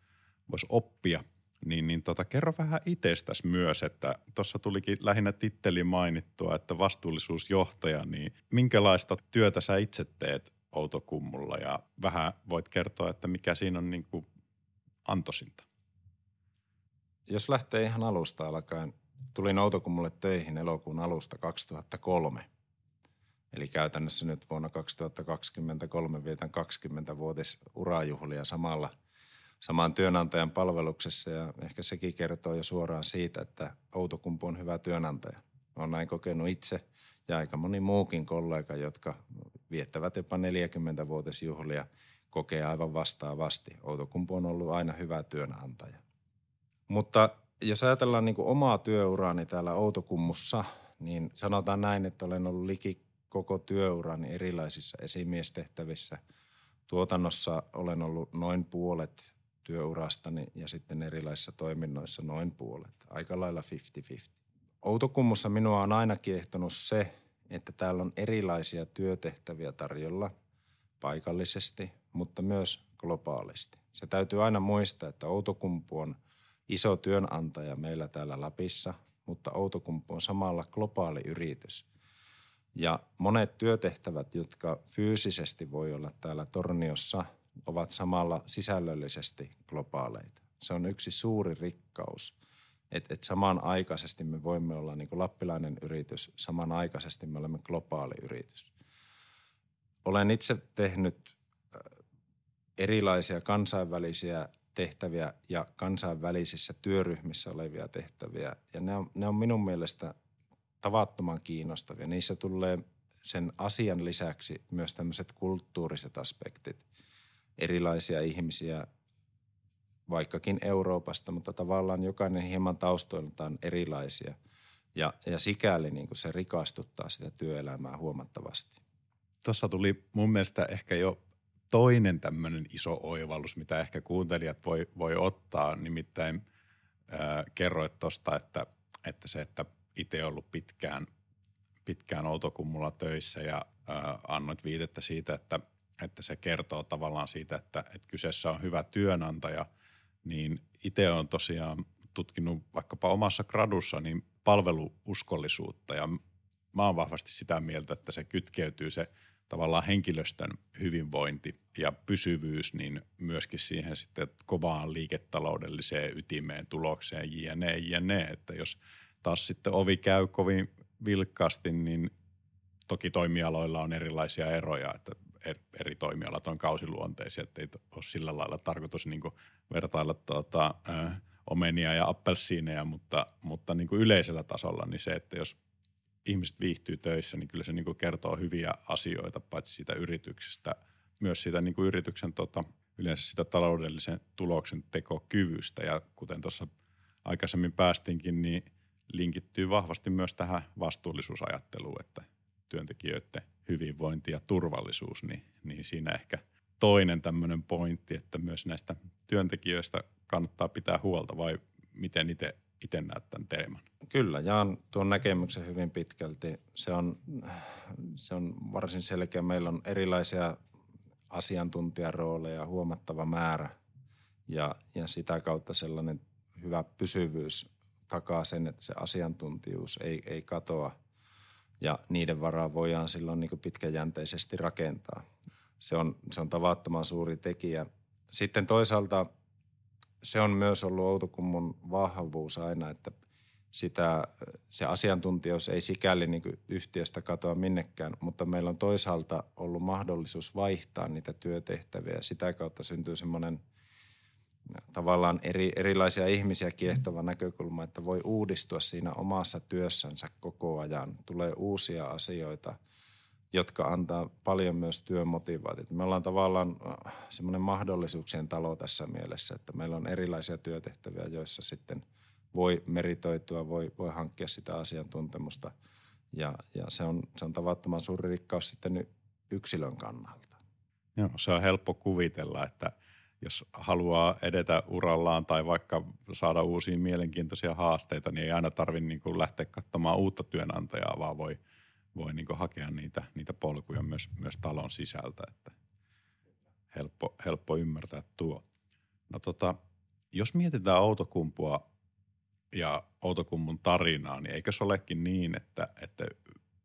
vois 0.50 0.66
oppia, 0.68 1.24
niin, 1.64 1.86
niin 1.86 2.02
tota, 2.02 2.24
kerro 2.24 2.54
vähän 2.58 2.80
itsestäsi 2.86 3.46
myös, 3.46 3.82
että 3.82 4.14
tuossa 4.34 4.58
tulikin 4.58 4.98
lähinnä 5.00 5.32
titteli 5.32 5.84
mainittua, 5.84 6.54
että 6.54 6.78
vastuullisuusjohtaja, 6.78 8.04
niin 8.04 8.32
minkälaista 8.52 9.16
työtä 9.30 9.60
sä 9.60 9.76
itse 9.76 10.04
teet 10.04 10.52
Outokummulla 10.72 11.56
ja 11.56 11.78
vähän 12.02 12.32
voit 12.48 12.68
kertoa, 12.68 13.10
että 13.10 13.28
mikä 13.28 13.54
siinä 13.54 13.78
on 13.78 13.90
niin 13.90 14.04
kuin 14.04 14.26
antoisinta? 15.08 15.64
Jos 17.26 17.48
lähtee 17.48 17.82
ihan 17.82 18.02
alusta 18.02 18.48
alkaen, 18.48 18.94
tulin 19.34 19.58
Outokummulle 19.58 20.10
töihin 20.10 20.58
elokuun 20.58 21.00
alusta 21.00 21.38
2003. 21.38 22.44
Eli 23.52 23.68
käytännössä 23.68 24.26
nyt 24.26 24.50
vuonna 24.50 24.68
2023 24.68 26.24
vietän 26.24 26.50
20-vuotis 26.50 27.58
urajuhlia 27.74 28.44
samalla 28.44 28.90
samaan 29.60 29.94
työnantajan 29.94 30.50
palveluksessa 30.50 31.30
ja 31.30 31.54
ehkä 31.62 31.82
sekin 31.82 32.14
kertoo 32.14 32.54
jo 32.54 32.62
suoraan 32.62 33.04
siitä, 33.04 33.40
että 33.40 33.76
Outokumpu 33.94 34.46
on 34.46 34.58
hyvä 34.58 34.78
työnantaja. 34.78 35.38
Olen 35.76 35.90
näin 35.90 36.08
kokenut 36.08 36.48
itse 36.48 36.80
ja 37.28 37.38
aika 37.38 37.56
moni 37.56 37.80
muukin 37.80 38.26
kollega, 38.26 38.76
jotka 38.76 39.14
viettävät 39.70 40.16
jopa 40.16 40.36
40-vuotisjuhlia, 40.36 41.86
kokee 42.30 42.64
aivan 42.64 42.94
vastaavasti. 42.94 43.76
Outokumpu 43.82 44.36
on 44.36 44.46
ollut 44.46 44.70
aina 44.70 44.92
hyvä 44.92 45.22
työnantaja. 45.22 46.05
Mutta 46.88 47.30
jos 47.62 47.82
ajatellaan 47.82 48.24
niin 48.24 48.34
kuin 48.34 48.48
omaa 48.48 48.78
työuraani 48.78 49.46
täällä 49.46 49.74
Outokummussa, 49.74 50.64
niin 50.98 51.30
sanotaan 51.34 51.80
näin, 51.80 52.06
että 52.06 52.24
olen 52.24 52.46
ollut 52.46 52.66
liki 52.66 53.00
koko 53.28 53.58
työurani 53.58 54.34
erilaisissa 54.34 54.98
esimiestehtävissä. 55.00 56.18
Tuotannossa 56.86 57.62
olen 57.72 58.02
ollut 58.02 58.32
noin 58.32 58.64
puolet 58.64 59.34
työurastani 59.64 60.46
ja 60.54 60.68
sitten 60.68 61.02
erilaisissa 61.02 61.52
toiminnoissa 61.52 62.22
noin 62.22 62.50
puolet. 62.50 63.06
Aika 63.10 63.40
lailla 63.40 63.60
50-50. 63.60 64.30
Outokummussa 64.82 65.48
minua 65.48 65.82
on 65.82 65.92
aina 65.92 66.16
kiehtonut 66.16 66.72
se, 66.72 67.14
että 67.50 67.72
täällä 67.72 68.02
on 68.02 68.12
erilaisia 68.16 68.86
työtehtäviä 68.86 69.72
tarjolla 69.72 70.30
paikallisesti, 71.00 71.92
mutta 72.12 72.42
myös 72.42 72.86
globaalisti. 72.98 73.78
Se 73.92 74.06
täytyy 74.06 74.44
aina 74.44 74.60
muistaa, 74.60 75.08
että 75.08 75.26
Outokumpu 75.26 75.98
on– 75.98 76.16
iso 76.68 76.96
työnantaja 76.96 77.76
meillä 77.76 78.08
täällä 78.08 78.40
Lapissa, 78.40 78.94
mutta 79.26 79.50
Outokumpu 79.52 80.14
on 80.14 80.20
samalla 80.20 80.64
globaali 80.64 81.20
yritys. 81.24 81.86
Ja 82.74 83.00
monet 83.18 83.58
työtehtävät, 83.58 84.34
jotka 84.34 84.78
fyysisesti 84.86 85.70
voi 85.70 85.92
olla 85.92 86.10
täällä 86.20 86.46
Torniossa, 86.46 87.24
ovat 87.66 87.92
samalla 87.92 88.42
sisällöllisesti 88.46 89.50
globaaleita. 89.66 90.42
Se 90.58 90.74
on 90.74 90.86
yksi 90.86 91.10
suuri 91.10 91.54
rikkaus 91.54 92.36
Että 92.90 93.14
et 93.14 93.22
samanaikaisesti 93.22 94.24
me 94.24 94.42
voimme 94.42 94.74
olla 94.74 94.96
niin 94.96 95.08
kuin 95.08 95.18
lappilainen 95.18 95.78
yritys, 95.82 96.32
samanaikaisesti 96.36 97.26
me 97.26 97.38
olemme 97.38 97.58
globaali 97.58 98.14
yritys. 98.22 98.72
Olen 100.04 100.30
itse 100.30 100.56
tehnyt 100.74 101.36
erilaisia 102.78 103.40
kansainvälisiä 103.40 104.48
tehtäviä 104.76 105.34
ja 105.48 105.66
kansainvälisissä 105.76 106.74
työryhmissä 106.82 107.50
olevia 107.50 107.88
tehtäviä. 107.88 108.56
Ja 108.74 108.80
ne 108.80 108.96
on, 108.96 109.10
ne 109.14 109.28
on 109.28 109.34
minun 109.34 109.64
mielestä 109.64 110.14
tavattoman 110.80 111.40
kiinnostavia. 111.44 112.06
Niissä 112.06 112.36
tulee 112.36 112.78
sen 113.22 113.52
asian 113.58 114.04
lisäksi 114.04 114.62
myös 114.70 114.94
tämmöiset 114.94 115.32
kulttuuriset 115.32 116.18
aspektit. 116.18 116.76
Erilaisia 117.58 118.20
ihmisiä, 118.20 118.86
vaikkakin 120.10 120.58
Euroopasta, 120.62 121.32
mutta 121.32 121.52
tavallaan 121.52 122.04
jokainen 122.04 122.42
hieman 122.42 122.76
taustoiltaan 122.76 123.58
erilaisia. 123.62 124.34
Ja, 124.94 125.14
ja 125.26 125.38
sikäli 125.38 125.90
niin 125.90 126.08
kuin 126.08 126.18
se 126.18 126.32
rikastuttaa 126.32 127.08
sitä 127.08 127.30
työelämää 127.30 127.96
huomattavasti. 127.96 128.80
Tuossa 129.44 129.68
tuli 129.68 130.04
mun 130.12 130.30
mielestä 130.30 130.64
ehkä 130.64 130.94
jo 130.94 131.18
toinen 131.70 132.20
tämmöinen 132.20 132.66
iso 132.74 133.00
oivallus, 133.02 133.56
mitä 133.56 133.80
ehkä 133.80 134.00
kuuntelijat 134.00 134.66
voi, 134.66 134.86
voi 134.98 135.16
ottaa. 135.16 135.76
Nimittäin 135.76 136.46
äh, 137.12 137.44
kerroit 137.54 137.98
tuosta, 137.98 138.36
että, 138.36 138.66
että 139.06 139.28
se, 139.28 139.40
että 139.40 139.64
itse 139.96 140.24
ollut 140.24 140.50
pitkään, 140.52 141.06
pitkään 141.84 142.26
Outokummulla 142.26 142.90
töissä 142.90 143.40
ja 143.40 143.66
äh, 143.90 144.18
annoit 144.28 144.64
viitettä 144.64 145.00
siitä, 145.00 145.34
että, 145.34 145.60
että 146.02 146.22
se 146.22 146.36
kertoo 146.36 146.82
tavallaan 146.82 147.28
siitä, 147.28 147.56
että, 147.56 147.84
että 147.94 148.08
kyseessä 148.08 148.50
on 148.50 148.62
hyvä 148.62 148.82
työnantaja, 148.82 149.66
niin 150.24 150.62
itse 150.84 151.10
on 151.10 151.28
tosiaan 151.28 151.84
tutkinut 152.14 152.62
vaikkapa 152.74 153.08
omassa 153.08 153.44
gradussa 153.44 154.00
niin 154.00 154.24
palveluuskollisuutta 154.44 155.94
ja 155.94 156.08
mä 156.72 156.86
oon 156.86 156.96
vahvasti 156.96 157.30
sitä 157.30 157.60
mieltä, 157.60 157.92
että 157.92 158.12
se 158.12 158.24
kytkeytyy 158.24 158.90
se– 158.90 159.08
tavallaan 159.48 159.84
henkilöstön 159.84 160.50
hyvinvointi 160.80 161.58
ja 161.78 161.92
pysyvyys, 161.92 162.74
niin 162.74 163.02
myöskin 163.18 163.58
siihen 163.58 163.96
sitten 163.96 164.28
kovaan 164.46 164.92
liiketaloudelliseen 164.92 166.18
ytimeen, 166.18 166.66
tulokseen, 166.66 167.42
jne, 167.42 167.78
jne. 167.78 168.22
Että 168.22 168.54
jos 168.54 168.78
taas 169.22 169.46
sitten 169.46 169.72
ovi 169.72 169.96
käy 169.96 170.26
kovin 170.26 170.70
vilkkaasti, 171.04 171.72
niin 171.72 172.10
toki 172.88 173.10
toimialoilla 173.10 173.82
on 173.82 173.92
erilaisia 173.92 174.50
eroja, 174.50 174.94
että 174.94 175.12
eri 175.80 175.96
toimialat 175.96 176.46
on 176.46 176.58
kausiluonteisia, 176.58 177.44
että 177.44 177.60
ei 177.60 177.68
ole 177.96 178.02
sillä 178.02 178.36
lailla 178.36 178.58
tarkoitus 178.58 179.06
niin 179.06 179.20
vertailla 179.74 180.14
tuota, 180.14 180.74
ö, 180.88 181.10
omenia 181.50 181.94
ja 181.94 182.08
appelsiineja, 182.08 182.84
mutta, 182.84 183.26
mutta 183.42 183.74
niin 183.74 183.88
yleisellä 183.92 184.42
tasolla 184.42 184.86
niin 184.86 185.00
se, 185.00 185.10
että 185.10 185.38
jos 185.38 185.56
ihmiset 186.26 186.60
viihtyy 186.60 186.96
töissä, 186.96 187.36
niin 187.36 187.48
kyllä 187.48 187.64
se 187.64 187.72
niin 187.72 187.84
kuin 187.84 187.96
kertoo 187.96 188.36
hyviä 188.36 188.72
asioita 188.88 189.40
paitsi 189.40 189.74
siitä 189.74 189.92
yrityksestä, 189.92 190.74
myös 191.20 191.42
siitä 191.42 191.60
niin 191.60 191.74
kuin 191.74 191.88
yrityksen 191.88 192.32
tota, 192.32 192.64
yleensä 192.98 193.30
sitä 193.30 193.44
taloudellisen 193.44 194.20
tuloksen 194.36 194.84
tekokyvystä. 194.90 195.82
Ja 195.82 196.02
kuten 196.16 196.40
tuossa 196.40 196.66
aikaisemmin 197.24 197.72
päästinkin, 197.72 198.42
niin 198.42 198.64
linkittyy 199.12 199.68
vahvasti 199.68 200.10
myös 200.10 200.34
tähän 200.34 200.62
vastuullisuusajatteluun, 200.78 202.00
että 202.00 202.22
työntekijöiden 202.68 203.42
hyvinvointi 203.68 204.30
ja 204.30 204.40
turvallisuus, 204.40 205.22
niin, 205.22 205.44
niin 205.64 205.84
siinä 205.84 206.10
ehkä 206.10 206.38
toinen 206.80 207.22
tämmöinen 207.22 207.62
pointti, 207.62 208.14
että 208.14 208.38
myös 208.38 208.66
näistä 208.66 208.96
työntekijöistä 209.26 210.04
kannattaa 210.26 210.68
pitää 210.68 211.00
huolta 211.02 211.36
vai 211.36 211.58
miten 211.92 212.30
itse 212.30 212.54
itse 212.84 213.00
näet 213.00 213.30
tämän 213.30 213.48
teeman? 213.48 213.80
Kyllä, 214.08 214.40
jaan 214.40 214.78
tuon 214.90 215.08
näkemyksen 215.08 215.66
hyvin 215.66 215.90
pitkälti. 215.90 216.60
Se 216.74 216.92
on, 216.92 217.18
se 218.16 218.34
on 218.34 218.54
varsin 218.72 219.02
selkeä. 219.02 219.42
Meillä 219.42 219.68
on 219.68 219.82
erilaisia 219.84 220.56
asiantuntijarooleja 221.30 222.66
huomattava 222.66 223.24
määrä 223.24 223.68
ja, 224.48 224.74
ja 224.94 225.06
sitä 225.06 225.40
kautta 225.40 225.74
sellainen 225.74 226.20
hyvä 226.62 226.84
pysyvyys 226.98 227.70
takaa 228.08 228.44
sen, 228.44 228.66
että 228.66 228.84
se 228.84 228.94
asiantuntijuus 228.96 229.98
ei, 230.02 230.22
ei 230.26 230.42
katoa 230.42 230.96
ja 231.80 231.98
niiden 232.08 232.40
varaa 232.40 232.72
voidaan 232.72 233.08
silloin 233.08 233.40
niin 233.40 233.58
pitkäjänteisesti 233.62 234.56
rakentaa. 234.56 235.22
Se 235.78 235.96
on, 235.96 236.16
se 236.32 236.40
on 236.40 236.48
tavattoman 236.48 237.04
suuri 237.04 237.36
tekijä. 237.36 237.86
Sitten 238.26 238.66
toisaalta– 238.66 239.26
se 240.22 240.40
on 240.40 240.50
myös 240.50 240.84
ollut 240.84 241.04
Outokummun 241.04 241.76
vahvuus 241.90 242.58
aina, 242.58 242.90
että 242.90 243.10
sitä, 243.70 244.24
se 244.70 244.84
asiantuntijuus 244.84 245.68
ei 245.68 245.80
sikäli 245.80 246.26
niin 246.26 246.42
yhtiöstä 246.68 247.22
katoa 247.22 247.54
minnekään, 247.54 248.12
mutta 248.20 248.44
meillä 248.44 248.70
on 248.70 248.78
toisaalta 248.78 249.44
ollut 249.56 249.82
mahdollisuus 249.82 250.54
vaihtaa 250.54 251.08
niitä 251.08 251.32
työtehtäviä. 251.32 252.16
Sitä 252.20 252.52
kautta 252.52 252.82
syntyy 252.82 253.16
semmoinen 253.16 253.60
tavallaan 254.92 255.40
eri, 255.42 255.72
erilaisia 255.76 256.26
ihmisiä 256.26 256.70
kiehtova 256.70 257.22
näkökulma, 257.22 257.84
että 257.84 258.04
voi 258.04 258.20
uudistua 258.24 258.80
siinä 258.80 259.12
omassa 259.12 259.60
työssänsä 259.60 260.28
koko 260.40 260.78
ajan. 260.78 261.18
Tulee 261.26 261.52
uusia 261.56 262.06
asioita– 262.06 262.74
jotka 263.52 263.84
antaa 263.84 264.30
paljon 264.44 264.76
myös 264.76 265.02
työmotivaatiota. 265.02 265.94
Me 265.94 266.02
ollaan 266.02 266.22
tavallaan 266.22 266.76
äh, 266.86 267.14
semmoinen 267.30 267.60
mahdollisuuksien 267.60 268.48
talo 268.48 268.76
tässä 268.76 269.06
mielessä, 269.06 269.54
että 269.54 269.72
meillä 269.72 269.96
on 269.96 270.06
erilaisia 270.06 270.58
työtehtäviä, 270.58 271.24
joissa 271.24 271.62
sitten 271.62 272.04
voi 272.54 272.82
meritoitua, 272.86 273.68
voi, 273.68 273.92
voi 273.98 274.12
hankkia 274.12 274.48
sitä 274.48 274.76
asiantuntemusta 274.76 275.70
ja, 276.32 276.54
ja 276.74 276.84
se, 276.88 277.04
on, 277.04 277.22
se 277.36 277.44
on 277.44 277.52
tavattoman 277.52 278.00
suuri 278.00 278.28
rikkaus 278.28 278.68
sitten 278.68 279.06
yksilön 279.50 279.96
kannalta. 279.96 280.56
Joo, 281.16 281.30
se 281.36 281.52
on 281.52 281.62
helppo 281.62 281.94
kuvitella, 281.94 282.66
että 282.66 282.92
jos 283.42 283.64
haluaa 283.72 284.36
edetä 284.42 284.82
urallaan 284.86 285.46
tai 285.46 285.66
vaikka 285.66 286.02
saada 286.32 286.62
uusia 286.62 286.98
mielenkiintoisia 286.98 287.74
haasteita, 287.74 288.32
niin 288.32 288.44
ei 288.44 288.52
aina 288.52 288.70
tarvitse 288.70 289.06
niin 289.06 289.38
lähteä 289.38 289.66
katsomaan 289.66 290.18
uutta 290.18 290.44
työnantajaa, 290.44 291.16
vaan 291.18 291.38
voi– 291.38 291.58
voi 292.16 292.34
niin 292.34 292.46
hakea 292.54 292.90
niitä, 292.90 293.22
niitä 293.34 293.52
polkuja 293.52 294.02
myös, 294.02 294.30
myös 294.38 294.58
talon 294.60 294.90
sisältä, 294.90 295.42
että 295.48 295.70
helppo, 296.96 297.34
helppo 297.44 297.76
ymmärtää 297.76 298.22
tuo. 298.36 298.64
No 299.28 299.38
tota, 299.38 299.74
jos 300.32 300.54
mietitään 300.54 301.02
Outokumpua 301.02 301.90
ja 302.74 303.02
Outokummun 303.22 303.78
tarinaa, 303.78 304.40
niin 304.40 304.54
eikö 304.54 304.72
se 304.72 304.84
olekin 304.84 305.24
niin, 305.24 305.56
että, 305.56 305.88
että 306.02 306.26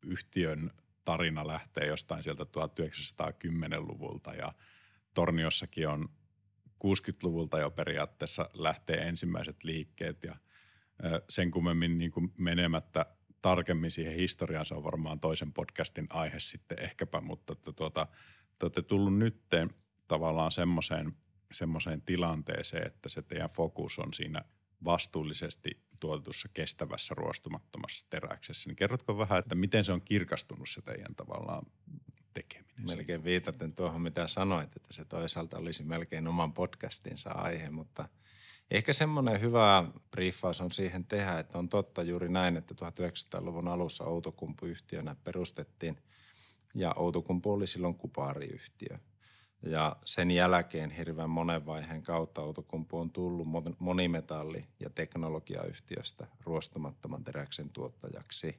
yhtiön 0.05 0.71
tarina 1.05 1.47
lähtee 1.47 1.85
jostain 1.88 2.23
sieltä 2.23 2.43
1910-luvulta 2.43 4.33
ja 4.33 4.53
Torniossakin 5.13 5.88
on 5.88 6.09
60-luvulta 6.83 7.59
jo 7.59 7.71
periaatteessa 7.71 8.50
lähtee 8.53 9.07
ensimmäiset 9.07 9.63
liikkeet 9.63 10.23
ja 10.23 10.35
sen 11.29 11.51
kummemmin 11.51 11.97
niin 11.97 12.11
kuin 12.11 12.33
menemättä 12.38 13.05
tarkemmin 13.41 13.91
siihen 13.91 14.15
historiaan, 14.15 14.65
se 14.65 14.74
on 14.74 14.83
varmaan 14.83 15.19
toisen 15.19 15.53
podcastin 15.53 16.07
aihe 16.10 16.39
sitten 16.39 16.83
ehkäpä, 16.83 17.21
mutta 17.21 17.53
että 17.53 17.74
tuota, 17.74 18.07
te 18.60 18.65
olette 18.65 18.81
tullut 18.81 19.17
nyt 19.17 19.41
tavallaan 20.07 20.51
semmoiseen, 20.51 21.13
semmoiseen 21.51 22.01
tilanteeseen, 22.01 22.88
että 22.88 23.10
se 23.10 23.21
teidän 23.21 23.50
fokus 23.50 24.00
on 24.00 24.13
siinä 24.13 24.41
vastuullisesti 24.83 25.81
tuotetussa 26.00 26.50
kestävässä 26.53 27.15
ruostumattomassa 27.17 28.05
teräksessä. 28.10 28.69
Niin 28.69 28.75
kerrotko 28.75 29.17
vähän, 29.17 29.39
että 29.39 29.55
miten 29.55 29.86
se 29.86 29.93
on 29.93 30.01
kirkastunut 30.01 30.69
se 30.69 30.81
teidän 30.81 31.15
tavallaan 31.15 31.65
tekeminen? 32.33 32.86
Melkein 32.86 33.24
viitaten 33.24 33.74
tuohon, 33.74 34.01
mitä 34.01 34.27
sanoit, 34.27 34.75
että 34.75 34.93
se 34.93 35.05
toisaalta 35.05 35.57
olisi 35.57 35.83
melkein 35.83 36.27
oman 36.27 36.53
podcastinsa 36.53 37.31
aihe, 37.31 37.69
mutta– 37.69 38.10
Ehkä 38.72 38.94
semmoinen 38.94 39.42
hyvä 39.42 39.84
briefaus 40.12 40.62
on 40.62 40.72
siihen 40.72 41.06
tehdä, 41.06 41.40
että 41.40 41.58
on 41.58 41.70
totta 41.70 42.04
juuri 42.04 42.30
näin, 42.30 42.58
että 42.58 42.75
1900-luvun 42.86 43.68
alussa 43.68 44.04
Outokumpu 44.04 44.66
yhtiönä 44.66 45.16
perustettiin 45.24 45.98
ja 46.75 46.94
Outokumpu 46.96 47.51
oli 47.51 47.68
silloin 47.68 47.96
kupaariyhtiö. 47.96 48.98
Ja 49.63 49.96
sen 50.06 50.32
jälkeen 50.32 50.90
hirveän 50.90 51.30
monen 51.30 51.66
vaiheen 51.66 52.04
kautta 52.04 52.42
Outokumpu 52.42 53.00
on 53.00 53.12
tullut 53.12 53.48
monimetalli- 53.80 54.68
ja 54.80 54.90
teknologiayhtiöstä 54.90 56.28
ruostumattoman 56.44 57.24
teräksen 57.24 57.70
tuottajaksi. 57.70 58.56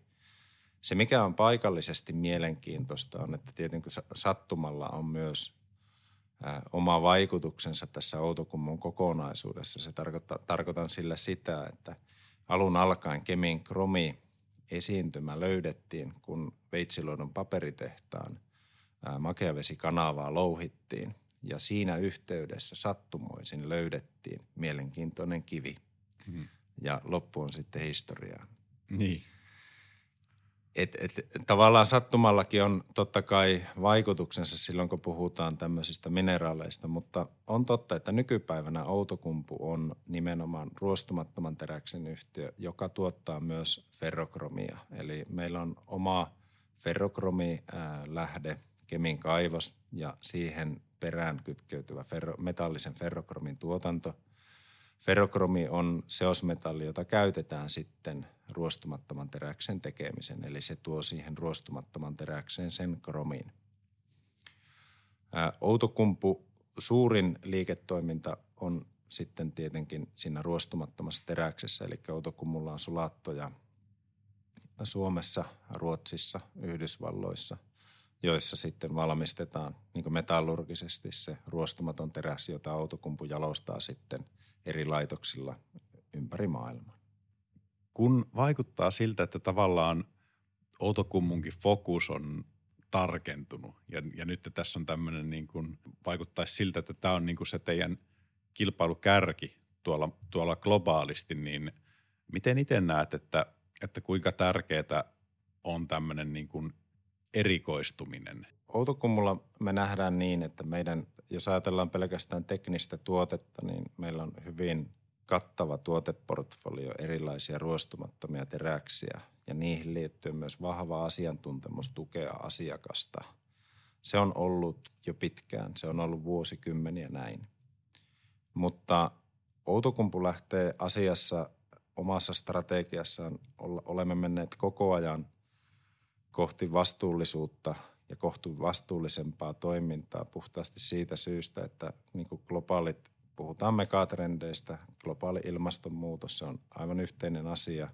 Se, 0.83 0.95
mikä 0.95 1.25
on 1.25 1.35
paikallisesti 1.35 2.13
mielenkiintoista, 2.13 3.23
on, 3.23 3.35
että 3.35 3.53
tietenkin 3.55 3.93
sattumalla 4.15 4.89
on 4.89 5.05
myös– 5.05 5.53
oma 6.73 7.03
vaikutuksensa 7.03 7.87
tässä 7.87 8.21
Outokummun 8.21 8.79
kokonaisuudessa. 8.79 9.81
Se 9.81 9.93
tarkoittaa, 9.93 10.39
tarkoitan 10.47 10.91
sillä 10.91 11.17
sitä, 11.17 11.67
että 11.73 11.97
alun 12.49 12.77
alkaen 12.77 13.25
Kemin 13.25 13.65
kromi 13.65 14.19
esiintymä 14.71 15.41
löydettiin, 15.41 16.15
kun 16.23 16.53
Veitsiluodon 16.73 17.31
paperitehtaan 17.31 18.41
makeavesikanavaa 19.19 20.35
louhittiin. 20.35 21.15
Ja 21.43 21.59
siinä 21.59 21.97
yhteydessä 21.97 22.75
sattumoisin 22.75 23.69
löydettiin 23.69 24.41
mielenkiintoinen 24.55 25.43
kivi. 25.43 25.77
Mm. 26.27 26.49
ja 26.83 27.01
loppu 27.05 27.41
on 27.41 27.53
sitten 27.53 27.83
historiaa. 27.83 28.47
Niin. 28.91 29.23
Et, 30.77 30.97
et, 31.01 31.27
tavallaan 31.47 31.87
sattumallakin 31.87 32.63
on 32.63 32.85
totta 32.95 33.23
kai 33.23 33.63
vaikutuksensa 33.81 34.59
silloin, 34.59 34.89
kun 34.89 35.01
puhutaan 35.01 35.57
tämmöisistä 35.57 36.11
mineraaleista, 36.11 36.89
mutta 36.89 37.27
on 37.47 37.65
totta, 37.65 37.97
että 37.97 38.13
nykypäivänä 38.13 38.85
Outokumpu 38.85 39.57
on 39.61 39.97
nimenomaan 40.09 40.71
ruostumattoman 40.81 41.57
teräksen 41.57 42.07
yhtiö, 42.07 42.53
joka 42.59 42.89
tuottaa 42.89 43.41
myös 43.41 43.89
ferrokromia. 43.93 44.79
Eli 44.91 45.25
meillä 45.29 45.63
on 45.63 45.77
oma 45.87 46.31
ferrokromi-lähde, 46.79 48.57
Kemin 48.87 49.19
kaivos 49.19 49.75
ja 49.93 50.17
siihen 50.21 50.81
perään 51.01 51.41
kytkeytyvä 51.45 52.05
ferro, 52.05 52.35
metallisen 52.37 52.95
ferrokromin 52.95 53.59
tuotanto. 53.59 54.15
Ferrokromi 54.99 55.69
on 55.69 56.03
seosmetalli, 56.07 56.85
jota 56.85 57.05
käytetään 57.05 57.69
sitten 57.69 58.27
ruostumattoman 58.53 59.31
teräksen 59.31 59.81
tekemisen, 59.81 60.45
eli 60.45 60.61
se 60.61 60.77
tuo 60.77 61.03
siihen 61.03 61.39
ruostumattoman 61.39 62.17
teräkseen 62.17 62.71
sen 62.71 63.01
kromin. 63.03 63.53
Outokumpu 65.61 66.45
suurin 66.79 67.39
liiketoiminta 67.43 68.37
on 68.57 68.87
sitten 69.09 69.53
tietenkin 69.53 70.09
siinä 70.15 70.43
ruostumattomassa 70.43 71.27
teräksessä, 71.27 71.85
eli 71.85 72.01
Outokummulla 72.09 72.73
on 72.73 72.79
sulattoja 72.79 73.51
Suomessa, 74.83 75.45
Ruotsissa, 75.71 76.41
Yhdysvalloissa– 76.63 77.57
joissa 78.23 78.57
sitten 78.57 78.95
valmistetaan 78.95 79.77
niin 79.95 80.13
metallurgisesti 80.13 81.13
se 81.13 81.39
ruostumaton 81.47 82.13
teräs, 82.13 82.49
jota 82.49 82.73
autokumpu 82.73 83.25
jalostaa 83.25 83.81
sitten 83.81 84.27
eri 84.67 84.85
laitoksilla 84.85 85.57
ympäri 86.15 86.47
maailmaa. 86.47 87.02
Kun 87.95 88.31
vaikuttaa 88.37 88.91
siltä, 88.91 89.23
että 89.23 89.39
tavallaan 89.39 90.05
Outokummunkin 90.79 91.53
fokus 91.63 92.11
on 92.11 92.45
tarkentunut 92.91 93.75
ja, 93.89 94.03
ja 94.15 94.25
nyt 94.25 94.49
tässä 94.55 94.79
on 94.79 94.87
tämmöinen 94.87 95.31
niin 95.31 95.47
kuin, 95.47 95.79
vaikuttaisi 96.07 96.55
siltä, 96.55 96.79
että 96.79 96.95
tämä 96.95 97.15
on 97.15 97.27
niin 97.27 97.37
kuin 97.37 97.47
se 97.47 97.59
teidän 97.59 97.99
kilpailukärki 98.55 99.57
tuolla, 99.83 100.09
tuolla 100.31 100.57
globaalisti, 100.57 101.35
niin 101.35 101.73
miten 102.33 102.59
itse 102.59 102.81
näet, 102.81 103.15
että, 103.15 103.47
että 103.83 104.01
kuinka 104.01 104.33
tärkeää 104.33 105.05
on 105.65 105.89
tämmöinen 105.89 106.33
niin 106.33 106.49
kuin 106.49 106.73
erikoistuminen? 107.35 108.47
Outokummulla 108.69 109.45
me 109.61 109.73
nähdään 109.73 110.19
niin, 110.19 110.43
että 110.43 110.65
meidän, 110.65 111.07
jos 111.31 111.49
ajatellaan 111.49 111.91
pelkästään 111.91 112.45
teknistä 112.45 112.97
tuotetta, 112.97 113.67
niin 113.67 113.85
meillä 113.97 114.23
on 114.23 114.33
hyvin 114.45 114.91
kattava 115.33 115.79
tuoteportfolio, 115.79 116.93
erilaisia 116.99 117.59
ruostumattomia 117.59 118.47
teräksiä 118.47 119.21
ja 119.47 119.55
niihin 119.55 119.95
liittyy 119.95 120.33
myös 120.33 120.61
vahva 120.61 121.05
asiantuntemus 121.05 121.91
tukea 121.91 122.31
asiakasta. 122.31 123.25
Se 124.03 124.19
on 124.19 124.33
ollut 124.35 124.93
jo 125.07 125.15
pitkään, 125.15 125.73
se 125.77 125.89
on 125.89 126.01
ollut 126.01 126.25
vuosikymmeniä 126.25 127.09
näin. 127.09 127.49
Mutta 128.55 129.11
Outokumpu 129.67 130.23
lähtee 130.23 130.75
asiassa 130.79 131.51
omassa 131.97 132.35
strategiassaan, 132.35 133.39
olemme 133.59 134.15
menneet 134.15 134.55
koko 134.55 134.93
ajan– 134.93 135.27
kohti 136.33 136.73
vastuullisuutta 136.73 137.75
ja 138.09 138.17
kohti 138.17 138.59
vastuullisempaa 138.59 139.55
toimintaa 139.55 140.25
puhtaasti 140.25 140.81
siitä 140.81 141.17
syystä, 141.17 141.65
että 141.65 141.93
niin 142.13 142.27
globaalit, 142.49 143.12
puhutaan 143.43 143.75
megatrendeistä, 143.75 144.79
globaali 145.05 145.41
ilmastonmuutos, 145.45 146.39
se 146.39 146.45
on 146.45 146.61
aivan 146.71 147.01
yhteinen 147.01 147.47
asia. 147.47 147.89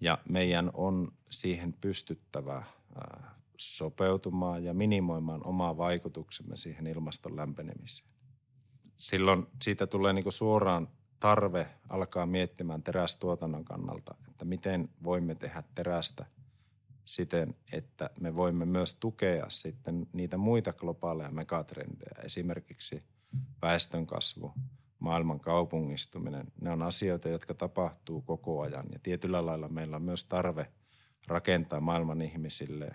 Ja 0.00 0.18
meidän 0.28 0.70
on 0.74 1.12
siihen 1.30 1.72
pystyttävä 1.72 2.62
sopeutumaan 3.58 4.64
ja 4.64 4.74
minimoimaan 4.74 5.46
omaa 5.46 5.76
vaikutuksemme 5.76 6.56
siihen 6.56 6.86
ilmaston 6.86 7.36
lämpenemiseen. 7.36 8.10
Silloin 8.96 9.46
siitä 9.62 9.86
tulee 9.86 10.12
niin 10.12 10.32
suoraan 10.32 10.88
tarve 11.20 11.66
alkaa 11.88 12.26
miettimään 12.26 12.82
terästuotannon 12.82 13.64
kannalta, 13.64 14.14
että 14.28 14.44
miten 14.44 14.88
voimme 15.02 15.34
tehdä 15.34 15.62
terästä 15.74 16.26
siten, 17.04 17.54
että 17.72 18.10
me 18.20 18.36
voimme 18.36 18.64
myös 18.64 18.94
tukea 18.94 19.44
sitten 19.48 20.06
niitä 20.12 20.36
muita 20.36 20.72
globaaleja 20.72 21.30
megatrendejä, 21.30 22.22
esimerkiksi 22.22 23.13
väestönkasvu, 23.62 24.52
maailman 24.98 25.40
kaupungistuminen. 25.40 26.52
Ne 26.60 26.70
on 26.70 26.82
asioita, 26.82 27.28
jotka 27.28 27.54
tapahtuu 27.54 28.22
koko 28.22 28.60
ajan 28.60 28.86
ja 28.92 28.98
tietyllä 29.02 29.46
lailla 29.46 29.68
meillä 29.68 29.96
on 29.96 30.02
myös 30.02 30.24
tarve 30.24 30.66
rakentaa 31.26 31.80
maailman 31.80 32.22
ihmisille 32.22 32.90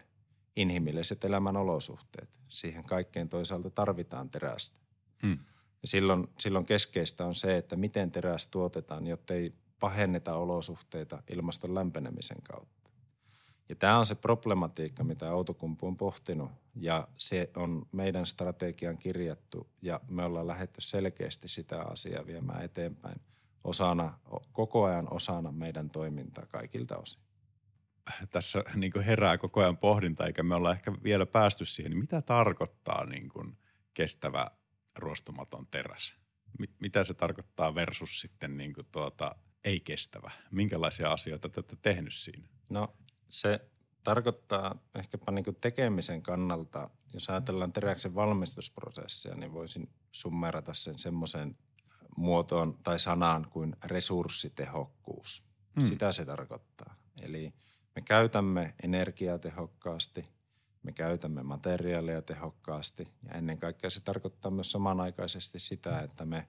inhimilliset 0.56 1.24
elämän 1.24 1.58
olosuhteet. 1.58 2.40
Siihen 2.48 2.84
kaikkeen 2.84 3.30
toisaalta 3.30 3.70
tarvitaan 3.70 4.30
terästä. 4.30 4.78
Hmm. 5.24 5.38
Ja 5.82 5.88
silloin, 5.88 6.28
silloin 6.40 6.66
keskeistä 6.66 7.26
on 7.26 7.36
se, 7.36 7.58
että 7.58 7.76
miten 7.76 8.12
teräs 8.12 8.48
tuotetaan, 8.48 9.08
jotta 9.08 9.34
ei 9.34 9.54
pahenneta 9.80 10.36
olosuhteita 10.36 11.24
ilmaston 11.30 11.76
lämpenemisen 11.76 12.42
kautta. 12.44 12.90
Ja 13.70 13.76
tämä 13.76 14.00
on 14.00 14.06
se 14.06 14.16
problematiikka, 14.16 15.04
mitä 15.04 15.32
Autokumpu 15.32 15.88
on 15.88 15.98
pohtinut 15.98 16.52
ja 16.80 17.08
se 17.18 17.50
on 17.56 17.86
meidän 17.92 18.26
strategian 18.26 18.98
kirjattu 18.98 19.70
ja 19.82 20.00
me 20.10 20.24
ollaan 20.24 20.48
lähdetty 20.48 20.82
selkeästi 20.82 21.48
sitä 21.48 21.82
asiaa 21.82 22.26
viemään 22.26 22.64
eteenpäin 22.64 23.22
osana, 23.64 24.20
koko 24.52 24.84
ajan 24.84 25.14
osana 25.14 25.52
meidän 25.52 25.90
toimintaa 25.90 26.46
kaikilta 26.46 26.98
osin. 26.98 27.22
Tässä 28.30 28.64
niin 28.76 29.02
herää 29.06 29.38
koko 29.38 29.62
ajan 29.62 29.78
pohdinta, 29.78 30.26
eikä 30.26 30.44
me 30.44 30.56
olla 30.56 30.72
ehkä 30.72 30.94
vielä 31.04 31.26
päästy 31.26 31.66
siihen. 31.66 31.98
Mitä 31.98 32.22
tarkoittaa 32.22 33.06
niin 33.06 33.30
kuin 33.30 33.58
kestävä 33.94 34.52
ruostumaton 34.96 35.68
teräs? 35.68 36.16
Mitä 36.80 37.04
se 37.04 37.14
tarkoittaa 37.14 37.76
versus 37.76 38.20
sitten 38.20 38.58
niin 38.58 38.74
kuin 38.74 38.88
tuota, 38.92 39.36
ei 39.64 39.80
kestävä? 39.80 40.32
Minkälaisia 40.52 41.12
asioita 41.12 41.50
te 41.50 41.60
olette 41.60 41.76
tehnyt 41.82 42.14
siinä? 42.14 42.48
No 42.70 42.96
se 43.30 43.70
tarkoittaa 44.10 44.76
ehkäpä 44.96 45.32
niin 45.32 45.58
tekemisen 45.62 46.22
kannalta, 46.22 46.90
jos 47.14 47.30
ajatellaan 47.30 47.74
teräksen 47.74 48.16
valmistusprosessia, 48.16 49.36
niin 49.36 49.54
voisin 49.54 49.90
summerata 50.12 50.74
sen 50.74 51.00
semmoisen 51.00 51.58
muotoon 52.18 52.78
tai 52.84 53.00
sanaan 53.00 53.48
kuin 53.50 53.76
resurssitehokkuus. 53.84 55.46
Hmm. 55.80 55.88
Sitä 55.88 56.12
se 56.12 56.26
tarkoittaa. 56.26 56.96
Eli 57.22 57.54
me 57.96 58.02
käytämme 58.02 58.74
energiaa 58.84 59.40
tehokkaasti, 59.40 60.30
me 60.84 60.92
käytämme 60.92 61.44
materiaalia 61.44 62.22
tehokkaasti 62.22 63.08
ja 63.26 63.32
ennen 63.32 63.58
kaikkea 63.58 63.90
se 63.90 64.04
tarkoittaa 64.04 64.52
myös 64.52 64.72
samanaikaisesti 64.72 65.60
sitä, 65.60 66.00
että 66.00 66.26
me 66.26 66.48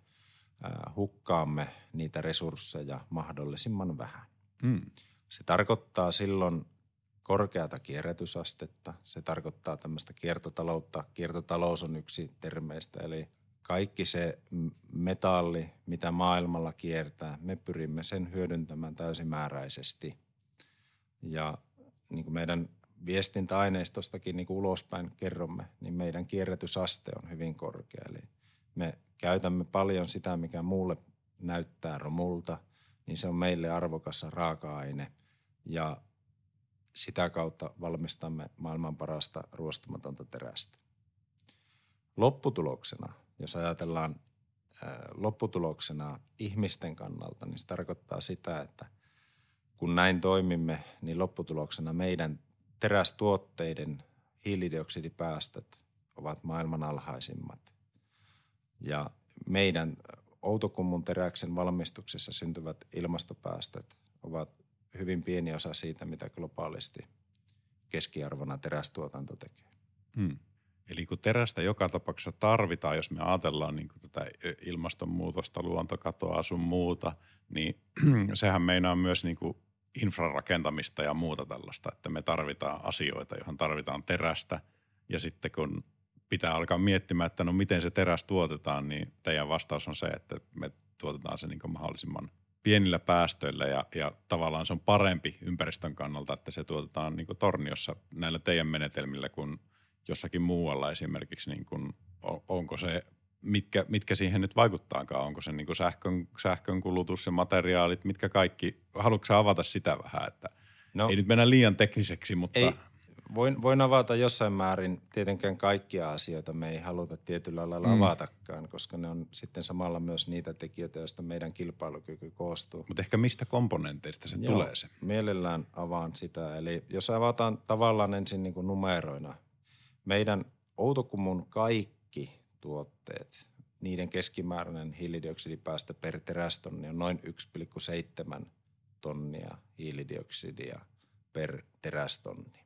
hukkaamme 0.96 1.68
niitä 1.92 2.20
resursseja 2.20 3.00
mahdollisimman 3.10 3.98
vähän. 3.98 4.26
Hmm. 4.62 4.90
Se 5.28 5.44
tarkoittaa 5.44 6.12
silloin 6.12 6.66
korkeata 7.22 7.78
kierrätysastetta. 7.78 8.94
Se 9.04 9.22
tarkoittaa 9.22 9.76
tämmöistä 9.76 10.12
kiertotaloutta. 10.12 11.04
Kiertotalous 11.14 11.82
on 11.82 11.96
yksi 11.96 12.30
termeistä, 12.40 13.00
eli 13.00 13.28
kaikki 13.62 14.04
se 14.04 14.38
metalli, 14.92 15.70
mitä 15.86 16.10
maailmalla 16.10 16.72
kiertää, 16.72 17.38
me 17.40 17.56
pyrimme 17.56 18.02
sen 18.02 18.32
hyödyntämään 18.32 18.94
täysimääräisesti. 18.94 20.18
Ja 21.22 21.58
niin 22.08 22.24
kuin 22.24 22.34
meidän 22.34 22.68
viestintäaineistostakin 23.06 24.36
niin 24.36 24.46
kuin 24.46 24.58
ulospäin 24.58 25.12
kerromme, 25.16 25.64
niin 25.80 25.94
meidän 25.94 26.26
kierrätysaste 26.26 27.12
on 27.22 27.30
hyvin 27.30 27.54
korkea. 27.54 28.04
Eli 28.10 28.22
me 28.74 28.98
käytämme 29.18 29.64
paljon 29.64 30.08
sitä, 30.08 30.36
mikä 30.36 30.62
muulle 30.62 30.96
näyttää 31.38 31.98
romulta, 31.98 32.58
niin 33.06 33.16
se 33.16 33.28
on 33.28 33.34
meille 33.34 33.70
arvokas 33.70 34.22
raaka-aine. 34.22 35.12
Ja 35.66 36.02
sitä 36.92 37.30
kautta 37.30 37.70
valmistamme 37.80 38.50
maailman 38.56 38.96
parasta 38.96 39.44
ruostumatonta 39.52 40.24
terästä. 40.24 40.78
Lopputuloksena, 42.16 43.12
jos 43.38 43.56
ajatellaan 43.56 44.20
lopputuloksena 45.14 46.20
ihmisten 46.38 46.96
kannalta, 46.96 47.46
niin 47.46 47.58
se 47.58 47.66
tarkoittaa 47.66 48.20
sitä, 48.20 48.60
että 48.60 48.86
kun 49.76 49.94
näin 49.94 50.20
toimimme, 50.20 50.84
niin 51.02 51.18
lopputuloksena 51.18 51.92
meidän 51.92 52.40
terästuotteiden 52.80 54.02
hiilidioksidipäästöt 54.44 55.66
ovat 56.16 56.44
maailman 56.44 56.82
alhaisimmat. 56.82 57.74
Ja 58.80 59.10
meidän 59.46 59.96
Outokummun 60.42 61.04
teräksen 61.04 61.54
valmistuksessa 61.54 62.32
syntyvät 62.32 62.84
ilmastopäästöt 62.92 63.96
ovat 64.22 64.59
hyvin 64.98 65.22
pieni 65.22 65.54
osa 65.54 65.74
siitä, 65.74 66.04
mitä 66.04 66.30
globaalisti 66.30 67.00
keskiarvona 67.88 68.58
terästuotanto 68.58 69.36
tekee. 69.36 69.70
Hmm. 70.16 70.38
Eli 70.88 71.06
kun 71.06 71.18
terästä 71.18 71.62
joka 71.62 71.88
tapauksessa 71.88 72.32
tarvitaan, 72.32 72.96
jos 72.96 73.10
me 73.10 73.20
ajatellaan 73.22 73.76
niin 73.76 73.88
kuin 73.88 74.00
tätä 74.00 74.26
ilmastonmuutosta, 74.62 75.62
luontokatoa, 75.62 76.42
sun 76.42 76.60
muuta, 76.60 77.12
niin 77.48 77.80
sehän 78.34 78.62
meinaa 78.62 78.96
myös 78.96 79.24
niin 79.24 79.36
kuin 79.36 79.56
infrarakentamista 80.02 81.02
ja 81.02 81.14
muuta 81.14 81.46
tällaista, 81.46 81.90
että 81.92 82.08
me 82.08 82.22
tarvitaan 82.22 82.80
asioita, 82.84 83.36
johon 83.36 83.56
tarvitaan 83.56 84.02
terästä 84.02 84.60
ja 85.08 85.18
sitten 85.18 85.50
kun 85.50 85.84
pitää 86.28 86.54
alkaa 86.54 86.78
miettimään, 86.78 87.26
että 87.26 87.44
no 87.44 87.52
miten 87.52 87.82
se 87.82 87.90
teräs 87.90 88.24
tuotetaan, 88.24 88.88
niin 88.88 89.12
teidän 89.22 89.48
vastaus 89.48 89.88
on 89.88 89.96
se, 89.96 90.06
että 90.06 90.40
me 90.54 90.70
tuotetaan 90.98 91.38
se 91.38 91.46
niin 91.46 91.60
mahdollisimman 91.68 92.30
pienillä 92.62 92.98
päästöillä 92.98 93.66
ja, 93.66 93.86
ja 93.94 94.12
tavallaan 94.28 94.66
se 94.66 94.72
on 94.72 94.80
parempi 94.80 95.38
ympäristön 95.42 95.94
kannalta, 95.94 96.32
että 96.32 96.50
se 96.50 96.64
tuotetaan 96.64 97.16
niin 97.16 97.26
torniossa 97.38 97.96
näillä 98.14 98.38
teidän 98.38 98.66
menetelmillä 98.66 99.28
kuin 99.28 99.60
jossakin 100.08 100.42
muualla 100.42 100.90
esimerkiksi, 100.90 101.50
niin 101.50 101.64
kuin, 101.64 101.92
onko 102.48 102.76
se, 102.76 103.04
mitkä, 103.42 103.84
mitkä 103.88 104.14
siihen 104.14 104.40
nyt 104.40 104.56
vaikuttaakaan, 104.56 105.26
onko 105.26 105.40
se 105.40 105.52
niin 105.52 105.66
kuin 105.66 105.76
sähkön, 105.76 106.28
sähkön 106.42 106.80
kulutus 106.80 107.26
ja 107.26 107.32
materiaalit, 107.32 108.04
mitkä 108.04 108.28
kaikki, 108.28 108.80
haluatko 108.94 109.34
avata 109.34 109.62
sitä 109.62 109.96
vähän, 110.04 110.28
että 110.28 110.48
no, 110.94 111.08
ei 111.08 111.16
nyt 111.16 111.26
mennä 111.26 111.50
liian 111.50 111.76
tekniseksi, 111.76 112.34
mutta– 112.34 112.60
ei, 112.60 112.72
Voin, 113.34 113.62
voin 113.62 113.80
avata 113.80 114.14
jossain 114.16 114.52
määrin. 114.52 115.02
Tietenkään 115.12 115.56
kaikkia 115.56 116.10
asioita 116.10 116.52
me 116.52 116.70
ei 116.70 116.78
haluta 116.78 117.16
tietyllä 117.16 117.70
lailla 117.70 117.88
mm. 117.88 118.02
avatakaan, 118.02 118.68
koska 118.68 118.96
ne 118.96 119.08
on 119.08 119.28
sitten 119.30 119.62
samalla 119.62 120.00
myös 120.00 120.28
niitä 120.28 120.54
tekijöitä, 120.54 120.98
joista 120.98 121.22
meidän 121.22 121.52
kilpailukyky 121.52 122.30
koostuu. 122.30 122.84
Mutta 122.88 123.02
ehkä 123.02 123.16
mistä 123.16 123.44
komponenteista 123.44 124.28
se 124.28 124.36
Joo, 124.40 124.52
tulee 124.52 124.74
se? 124.74 124.88
Mielellään 125.00 125.66
avaan 125.72 126.16
sitä. 126.16 126.56
Eli 126.56 126.84
jos 126.88 127.10
avataan 127.10 127.58
tavallaan 127.66 128.14
ensin 128.14 128.42
niin 128.42 128.54
kuin 128.54 128.66
numeroina. 128.66 129.34
Meidän 130.04 130.44
Outokumun 130.76 131.46
kaikki 131.50 132.30
tuotteet, 132.60 133.46
niiden 133.80 134.08
keskimääräinen 134.08 134.92
hiilidioksidipäästö 134.92 135.94
per 135.94 136.20
terästonni 136.20 136.88
on 136.88 136.98
noin 136.98 137.20
1,7 138.38 138.46
tonnia 139.00 139.58
hiilidioksidia 139.78 140.80
per 141.32 141.62
terästonni. 141.82 142.59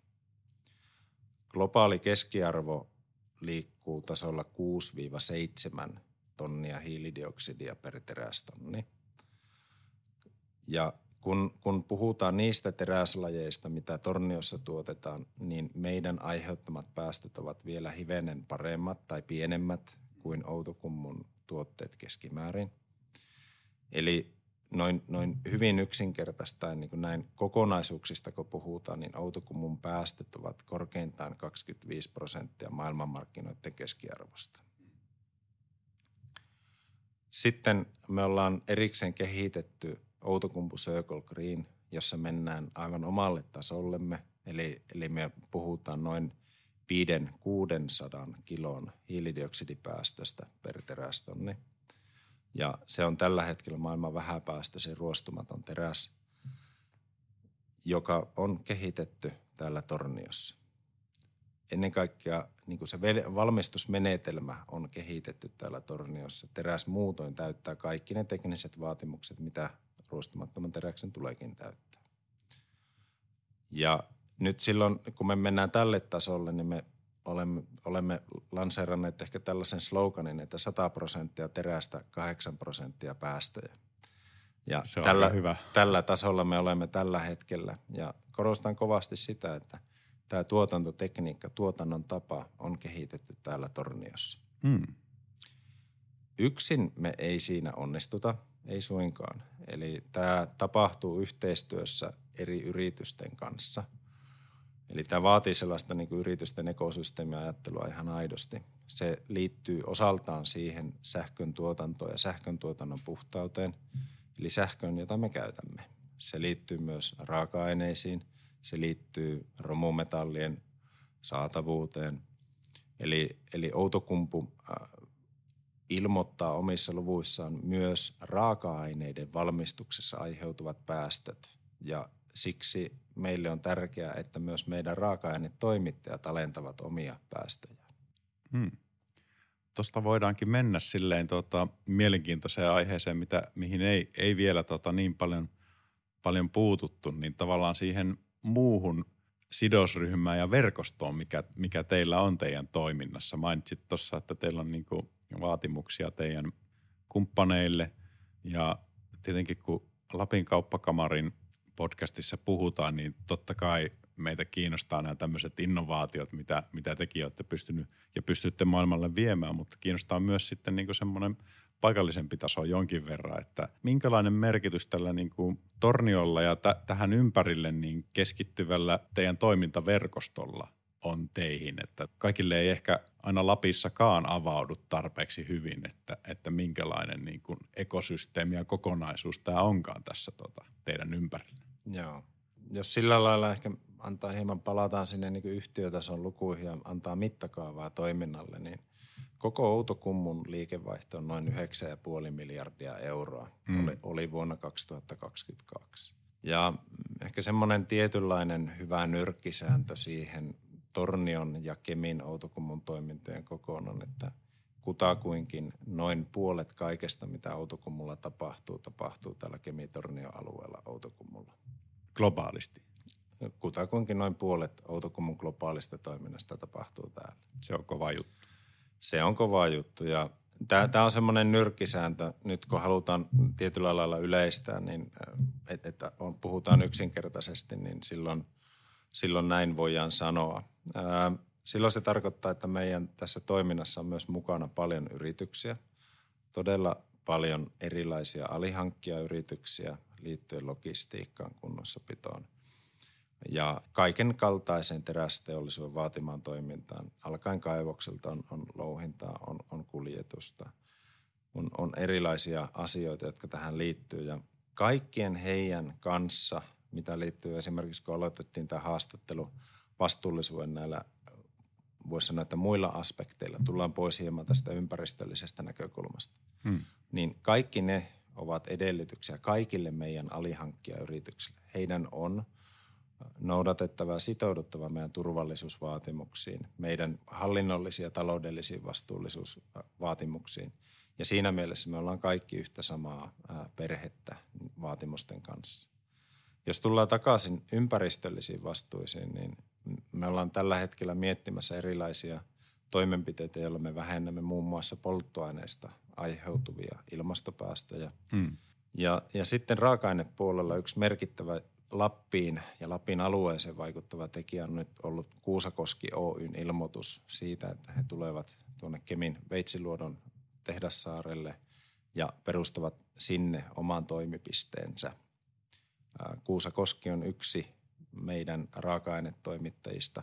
Globaali 1.54 1.98
keskiarvo 1.98 2.90
liikkuu 3.40 4.02
tasolla 4.02 4.44
6-7 5.92 5.98
tonnia 6.36 6.78
hiilidioksidia 6.78 7.76
per 7.76 8.00
terästonni. 8.00 8.86
Ja 10.66 10.92
kun, 11.20 11.54
kun 11.60 11.84
puhutaan 11.84 12.36
niistä 12.36 12.72
teräslajeista, 12.72 13.68
mitä 13.68 13.98
torniossa 13.98 14.58
tuotetaan, 14.58 15.26
niin 15.38 15.70
meidän 15.74 16.22
aiheuttamat 16.22 16.94
päästöt 16.94 17.38
ovat 17.38 17.64
vielä 17.64 17.90
hivenen 17.90 18.44
paremmat 18.44 19.08
tai 19.08 19.22
pienemmät 19.22 19.98
kuin 20.22 20.46
Outokummun 20.46 21.26
tuotteet 21.46 21.96
keskimäärin. 21.96 22.70
Eli 23.92 24.34
noin, 24.74 25.04
noin 25.08 25.40
hyvin 25.50 25.78
yksinkertaista 25.78 26.74
niin 26.74 26.90
näin 26.94 27.28
kokonaisuuksista 27.34 28.32
kun 28.32 28.46
puhutaan, 28.46 29.00
niin 29.00 29.16
Outokumun 29.16 29.78
päästöt 29.78 30.34
ovat 30.34 30.62
korkeintaan 30.62 31.36
25 31.36 32.12
prosenttia 32.12 32.70
maailmanmarkkinoiden 32.70 33.74
keskiarvosta. 33.74 34.60
Sitten 37.30 37.86
me 38.08 38.24
ollaan 38.24 38.62
erikseen 38.68 39.14
kehitetty 39.14 40.00
Outokumpu 40.20 40.76
Circle 40.76 41.22
Green, 41.22 41.66
jossa 41.92 42.16
mennään 42.16 42.70
aivan 42.74 43.04
omalle 43.04 43.44
tasollemme. 43.52 44.22
Eli, 44.46 44.82
eli 44.94 45.08
me 45.08 45.30
puhutaan 45.50 46.04
noin 46.04 46.32
500-600 48.30 48.36
kilon 48.44 48.92
hiilidioksidipäästöstä 49.08 50.46
per 50.62 50.82
terästonni– 50.82 51.56
ja 52.54 52.78
se 52.86 53.04
on 53.04 53.16
tällä 53.16 53.44
hetkellä 53.44 53.78
maailman 53.78 54.14
vähäpäästöisin 54.14 54.96
ruostumaton 54.96 55.64
teräs, 55.64 56.10
joka 57.84 58.32
on 58.36 58.64
kehitetty 58.64 59.32
täällä 59.56 59.82
Torniossa. 59.82 60.56
Ennen 61.72 61.92
kaikkea 61.92 62.48
niin 62.66 62.78
kuin 62.78 62.88
se 62.88 63.00
valmistusmenetelmä 63.34 64.64
on 64.68 64.88
kehitetty 64.90 65.52
täällä 65.58 65.80
Torniossa. 65.80 66.48
Teräs 66.54 66.86
muutoin 66.86 67.34
täyttää 67.34 67.76
kaikki 67.76 68.14
ne 68.14 68.24
tekniset 68.24 68.80
vaatimukset, 68.80 69.40
mitä 69.40 69.70
ruostumattoman 70.10 70.72
teräksen 70.72 71.12
tuleekin 71.12 71.56
täyttää. 71.56 72.02
Ja 73.70 74.04
nyt 74.38 74.60
silloin, 74.60 75.00
kun 75.14 75.26
me 75.26 75.36
mennään 75.36 75.70
tälle 75.70 76.00
tasolle, 76.00 76.52
niin 76.52 76.66
me 76.66 76.84
olemme, 77.24 77.62
olemme 77.84 78.22
lanseeranneet 78.52 79.22
ehkä 79.22 79.40
tällaisen 79.40 79.80
sloganin, 79.80 80.40
että 80.40 80.58
100 80.58 80.90
prosenttia 80.90 81.48
terästä, 81.48 82.04
8 82.10 82.58
prosenttia 82.58 83.14
päästöjä. 83.14 83.74
Ja 84.66 84.82
Se 84.84 85.00
on 85.00 85.04
tällä, 85.04 85.28
hyvä. 85.28 85.56
tällä 85.72 86.02
tasolla 86.02 86.44
me 86.44 86.58
olemme 86.58 86.86
tällä 86.86 87.18
hetkellä. 87.18 87.78
Ja 87.90 88.14
korostan 88.32 88.76
kovasti 88.76 89.16
sitä, 89.16 89.56
että 89.56 89.78
tämä 90.28 90.44
tuotantotekniikka, 90.44 91.50
tuotannon 91.50 92.04
tapa 92.04 92.48
on 92.58 92.78
kehitetty 92.78 93.36
täällä 93.42 93.68
Torniossa. 93.68 94.40
Hmm. 94.62 94.86
Yksin 96.38 96.92
me 96.96 97.14
ei 97.18 97.40
siinä 97.40 97.72
onnistuta, 97.76 98.34
ei 98.66 98.80
suinkaan. 98.80 99.42
Eli 99.66 100.04
tämä 100.12 100.46
tapahtuu 100.58 101.20
yhteistyössä 101.20 102.10
eri 102.38 102.62
yritysten 102.62 103.36
kanssa– 103.36 103.84
Eli 104.90 105.04
tämä 105.04 105.22
vaatii 105.22 105.54
sellaista 105.54 105.94
niin 105.94 106.08
kuin 106.08 106.20
yritysten 106.20 106.68
ekosysteemiajattelua 106.68 107.86
ihan 107.88 108.08
aidosti. 108.08 108.62
Se 108.86 109.22
liittyy 109.28 109.80
osaltaan 109.86 110.46
siihen 110.46 110.94
sähkön 111.02 111.54
tuotantoon 111.54 112.10
ja 112.10 112.18
sähkön 112.18 112.58
tuotannon 112.58 112.98
puhtauteen, 113.04 113.74
eli 114.38 114.50
sähköön, 114.50 114.98
jota 114.98 115.16
me 115.16 115.28
käytämme. 115.28 115.84
Se 116.18 116.40
liittyy 116.40 116.78
myös 116.78 117.16
raaka-aineisiin, 117.18 118.22
se 118.62 118.80
liittyy 118.80 119.46
romumetallien 119.58 120.62
saatavuuteen. 121.22 122.22
Eli, 123.00 123.36
eli 123.52 123.70
Outokumpu 123.74 124.52
ilmoittaa 125.88 126.52
omissa 126.52 126.92
luvuissaan 126.92 127.58
myös 127.62 128.16
raaka-aineiden 128.20 129.32
valmistuksessa 129.32 130.16
aiheutuvat 130.16 130.86
päästöt. 130.86 131.58
Ja 131.80 132.08
siksi 132.34 132.92
meille 133.16 133.50
on 133.50 133.60
tärkeää, 133.60 134.14
että 134.14 134.38
myös 134.38 134.66
meidän 134.66 134.96
raaka-ainetoimittajat 134.96 136.26
alentavat 136.26 136.80
omia 136.80 137.16
päästöjä. 137.30 137.76
Hmm. 138.52 138.70
Tuosta 139.74 140.04
voidaankin 140.04 140.48
mennä 140.48 140.80
silleen 140.80 141.26
tota, 141.26 141.68
mielenkiintoiseen 141.86 142.70
aiheeseen, 142.70 143.16
mitä, 143.16 143.42
mihin 143.54 143.80
ei, 143.80 144.10
ei 144.18 144.36
vielä 144.36 144.64
tota, 144.64 144.92
niin 144.92 145.14
paljon, 145.14 145.50
paljon 146.22 146.50
puututtu, 146.50 147.10
niin 147.10 147.34
tavallaan 147.34 147.74
siihen 147.74 148.18
muuhun 148.42 149.04
sidosryhmään 149.52 150.38
ja 150.38 150.50
verkostoon, 150.50 151.14
mikä, 151.14 151.44
mikä 151.56 151.84
teillä 151.84 152.20
on 152.20 152.38
teidän 152.38 152.68
toiminnassa. 152.68 153.36
Mainitsit 153.36 153.88
tuossa, 153.88 154.16
että 154.16 154.34
teillä 154.34 154.60
on 154.60 154.72
niinku 154.72 155.10
vaatimuksia 155.40 156.10
teidän 156.10 156.52
kumppaneille 157.08 157.92
ja 158.44 158.78
tietenkin 159.22 159.56
kun 159.56 159.86
Lapin 160.12 160.44
kauppakamarin– 160.44 161.32
podcastissa 161.76 162.38
puhutaan, 162.38 162.96
niin 162.96 163.14
totta 163.26 163.54
kai 163.54 163.90
meitä 164.16 164.44
kiinnostaa 164.44 165.02
nämä 165.02 165.14
tämmöiset 165.14 165.60
innovaatiot, 165.60 166.32
mitä, 166.32 166.62
mitä 166.72 166.96
tekin 166.96 167.24
olette 167.24 167.42
pystynyt 167.42 167.86
ja 168.16 168.22
pystytte 168.22 168.64
maailmalle 168.64 169.14
viemään, 169.14 169.54
mutta 169.54 169.76
kiinnostaa 169.80 170.20
myös 170.20 170.48
sitten 170.48 170.76
niin 170.76 170.94
semmoinen 170.94 171.36
paikallisempi 171.80 172.36
taso 172.36 172.64
jonkin 172.64 173.06
verran, 173.06 173.40
että 173.40 173.68
minkälainen 173.82 174.32
merkitys 174.32 174.86
tällä 174.86 175.12
niin 175.12 175.30
kuin 175.30 175.60
torniolla 175.80 176.42
ja 176.42 176.56
t- 176.56 176.86
tähän 176.86 177.12
ympärille 177.12 177.72
niin 177.72 178.04
keskittyvällä 178.12 178.98
teidän 179.14 179.36
toimintaverkostolla 179.36 180.68
on 181.02 181.28
teihin, 181.34 181.74
että 181.82 182.08
kaikille 182.18 182.60
ei 182.60 182.68
ehkä 182.68 183.00
aina 183.22 183.46
Lapissakaan 183.46 184.28
avaudu 184.28 184.76
tarpeeksi 184.88 185.48
hyvin, 185.48 185.86
että, 185.86 186.16
että 186.28 186.50
minkälainen 186.50 187.24
niin 187.24 187.40
kuin 187.40 187.58
ekosysteemi 187.76 188.54
ja 188.54 188.64
kokonaisuus 188.64 189.38
tämä 189.38 189.62
onkaan 189.62 190.04
tässä 190.04 190.32
tota, 190.36 190.64
teidän 190.84 191.14
ympärillä. 191.14 191.63
Joo. 191.92 192.22
Jos 192.70 192.94
sillä 192.94 193.24
lailla 193.24 193.50
ehkä 193.50 193.70
antaa 193.98 194.32
hieman, 194.32 194.60
palataan 194.60 195.06
sinne 195.06 195.30
niin 195.30 195.44
yhtiötason 195.44 196.22
lukuihin 196.22 196.64
ja 196.64 196.76
antaa 196.84 197.16
mittakaavaa 197.16 197.90
toiminnalle, 197.90 198.58
niin 198.58 198.80
koko 199.38 199.74
Outokummun 199.74 200.44
liikevaihto 200.46 201.18
on 201.18 201.28
noin 201.28 201.48
9,5 201.48 202.30
miljardia 202.30 202.98
euroa. 202.98 203.50
Mm. 203.68 203.84
Oli, 203.84 203.98
oli 204.02 204.30
vuonna 204.30 204.56
2022. 204.56 206.16
Ja 206.42 206.72
ehkä 207.24 207.42
semmoinen 207.42 207.86
tietynlainen 207.86 208.72
hyvä 208.78 209.06
nyrkkisääntö 209.06 209.96
siihen 209.96 210.54
Tornion 210.92 211.64
ja 211.64 211.76
Kemin 211.76 212.22
Outokummun 212.22 212.82
toimintojen 212.82 213.44
kokoon 213.44 213.88
on, 213.88 214.02
että 214.02 214.32
kutakuinkin 214.84 215.72
noin 215.86 216.26
puolet 216.32 216.72
kaikesta, 216.72 217.26
mitä 217.26 217.54
Outokummulla 217.54 218.16
tapahtuu, 218.16 218.78
tapahtuu 218.78 219.34
tällä 219.34 219.58
Kemi-Tornion 219.58 220.36
alueella 220.36 220.82
Outokummulla. 220.86 221.52
Globaalisti? 222.14 222.82
Kutakuinkin 223.60 224.18
noin 224.18 224.34
puolet 224.34 224.82
Outokummun 224.88 225.36
globaalista 225.38 225.98
toiminnasta 225.98 226.56
tapahtuu 226.56 227.10
täällä. 227.10 227.34
Se 227.60 227.74
on 227.74 227.84
kova 227.84 228.12
juttu. 228.12 228.46
Se 229.00 229.22
on 229.22 229.36
kova 229.36 229.68
juttu 229.68 230.04
ja 230.04 230.30
Tämä 230.68 231.04
on 231.04 231.10
semmoinen 231.10 231.52
nyrkkisääntö, 231.52 232.32
nyt 232.44 232.66
kun 232.66 232.80
halutaan 232.80 233.28
tietyllä 233.56 233.96
lailla 233.96 234.18
yleistää, 234.18 234.80
niin 234.80 235.12
että 235.68 235.88
et 235.88 236.02
on, 236.18 236.34
puhutaan 236.34 236.82
yksinkertaisesti, 236.82 237.76
niin 237.76 237.98
silloin, 238.02 238.46
silloin 239.12 239.48
näin 239.48 239.76
voidaan 239.76 240.10
sanoa. 240.10 240.62
Ää, 240.94 241.32
silloin 241.64 241.90
se 241.90 242.00
tarkoittaa, 242.00 242.52
että 242.52 242.66
meidän 242.66 243.08
tässä 243.08 243.40
toiminnassa 243.40 244.00
on 244.00 244.06
myös 244.06 244.28
mukana 244.28 244.68
paljon 244.68 245.06
yrityksiä, 245.12 245.76
todella 246.52 247.02
paljon 247.24 247.72
erilaisia 247.80 248.46
alihankkijayrityksiä 248.50 249.98
liittyen 250.20 250.66
logistiikkaan, 250.66 251.54
kunnossapitoon 251.60 252.44
ja 253.50 253.80
kaiken 253.92 254.34
kaltaisen 254.36 255.02
terästeollisuuden 255.02 255.94
vaatimaan 255.94 256.42
toimintaan. 256.42 257.12
Alkaen 257.22 257.60
kaivokselta 257.60 258.30
on, 258.30 258.44
on 258.50 258.66
louhintaa, 258.74 259.38
on, 259.46 259.58
on 259.70 259.84
kuljetusta, 259.84 260.70
on, 261.54 261.70
on 261.78 261.92
erilaisia 261.96 262.68
asioita, 262.74 263.26
jotka 263.26 263.48
tähän 263.48 263.78
liittyy. 263.78 264.22
Ja 264.22 264.38
kaikkien 264.74 265.34
heidän 265.34 265.96
kanssa, 266.00 266.62
mitä 266.90 267.18
liittyy 267.18 267.58
esimerkiksi 267.58 268.02
kun 268.02 268.14
aloitettiin 268.14 268.68
tämä 268.68 268.80
haastattelu 268.80 269.50
vastuullisuuden 269.98 270.74
näillä 270.74 271.04
voisi 272.10 272.26
sanoa, 272.26 272.42
että 272.42 272.56
muilla 272.56 272.86
aspekteilla, 272.86 273.58
tullaan 273.64 273.92
pois 273.92 274.20
hieman 274.20 274.46
tästä 274.46 274.72
ympäristöllisestä 274.72 275.62
näkökulmasta, 275.62 276.34
hmm. 276.64 276.80
niin 277.12 277.36
kaikki 277.42 277.82
ne 277.82 278.12
ovat 278.36 278.68
edellytyksiä 278.68 279.38
kaikille 279.38 279.90
meidän 279.90 280.32
alihankkijayrityksille. 280.32 281.60
Heidän 281.74 282.08
on 282.12 282.44
noudatettava 283.38 284.12
ja 284.12 284.18
sitouduttava 284.18 284.88
meidän 284.88 285.12
turvallisuusvaatimuksiin, 285.12 286.66
meidän 286.78 287.18
hallinnollisia 287.26 288.06
ja 288.06 288.10
taloudellisiin 288.10 288.84
vastuullisuusvaatimuksiin. 288.84 290.72
Ja 291.18 291.24
siinä 291.24 291.52
mielessä 291.52 291.90
me 291.90 291.96
ollaan 291.96 292.18
kaikki 292.18 292.56
yhtä 292.56 292.82
samaa 292.82 293.32
perhettä 293.76 294.36
vaatimusten 294.80 295.40
kanssa. 295.40 295.90
Jos 296.66 296.80
tullaan 296.80 297.08
takaisin 297.08 297.62
ympäristöllisiin 297.72 298.62
vastuisiin, 298.62 299.32
niin 299.32 299.56
me 300.12 300.26
ollaan 300.26 300.50
tällä 300.50 300.76
hetkellä 300.76 301.14
miettimässä 301.14 301.76
erilaisia 301.76 302.40
toimenpiteitä, 302.90 303.60
joilla 303.60 303.78
me 303.78 303.94
vähennämme 303.94 304.40
muun 304.40 304.64
muassa 304.64 304.96
polttoaineista 304.96 305.92
aiheutuvia 306.16 306.98
ilmastopäästöjä. 307.12 308.12
Hmm. 308.32 308.56
Ja, 308.94 309.22
ja 309.34 309.44
sitten 309.44 309.78
raaka-ainepuolella 309.78 310.76
yksi 310.76 310.98
merkittävä 310.98 311.60
Lappiin 311.90 312.60
ja 312.80 312.88
Lapin 312.88 313.20
alueeseen 313.20 313.76
vaikuttava 313.76 314.28
tekijä 314.28 314.64
on 314.64 314.76
nyt 314.76 314.88
ollut 315.02 315.34
Kuusakoski 315.42 316.08
Oyn 316.14 316.56
ilmoitus 316.56 317.24
siitä, 317.28 317.68
että 317.68 317.92
he 317.92 318.04
tulevat 318.08 318.56
tuonne 318.78 319.00
Kemin 319.04 319.38
Veitsiluodon 319.50 320.18
tehdassaarelle 320.64 321.54
ja 322.14 322.32
perustavat 322.44 322.94
sinne 323.18 323.64
oman 323.76 324.06
toimipisteensä. 324.06 325.12
Kuusakoski 326.44 327.10
on 327.10 327.22
yksi 327.22 327.73
meidän 328.14 328.68
raaka-ainetoimittajista 328.72 330.22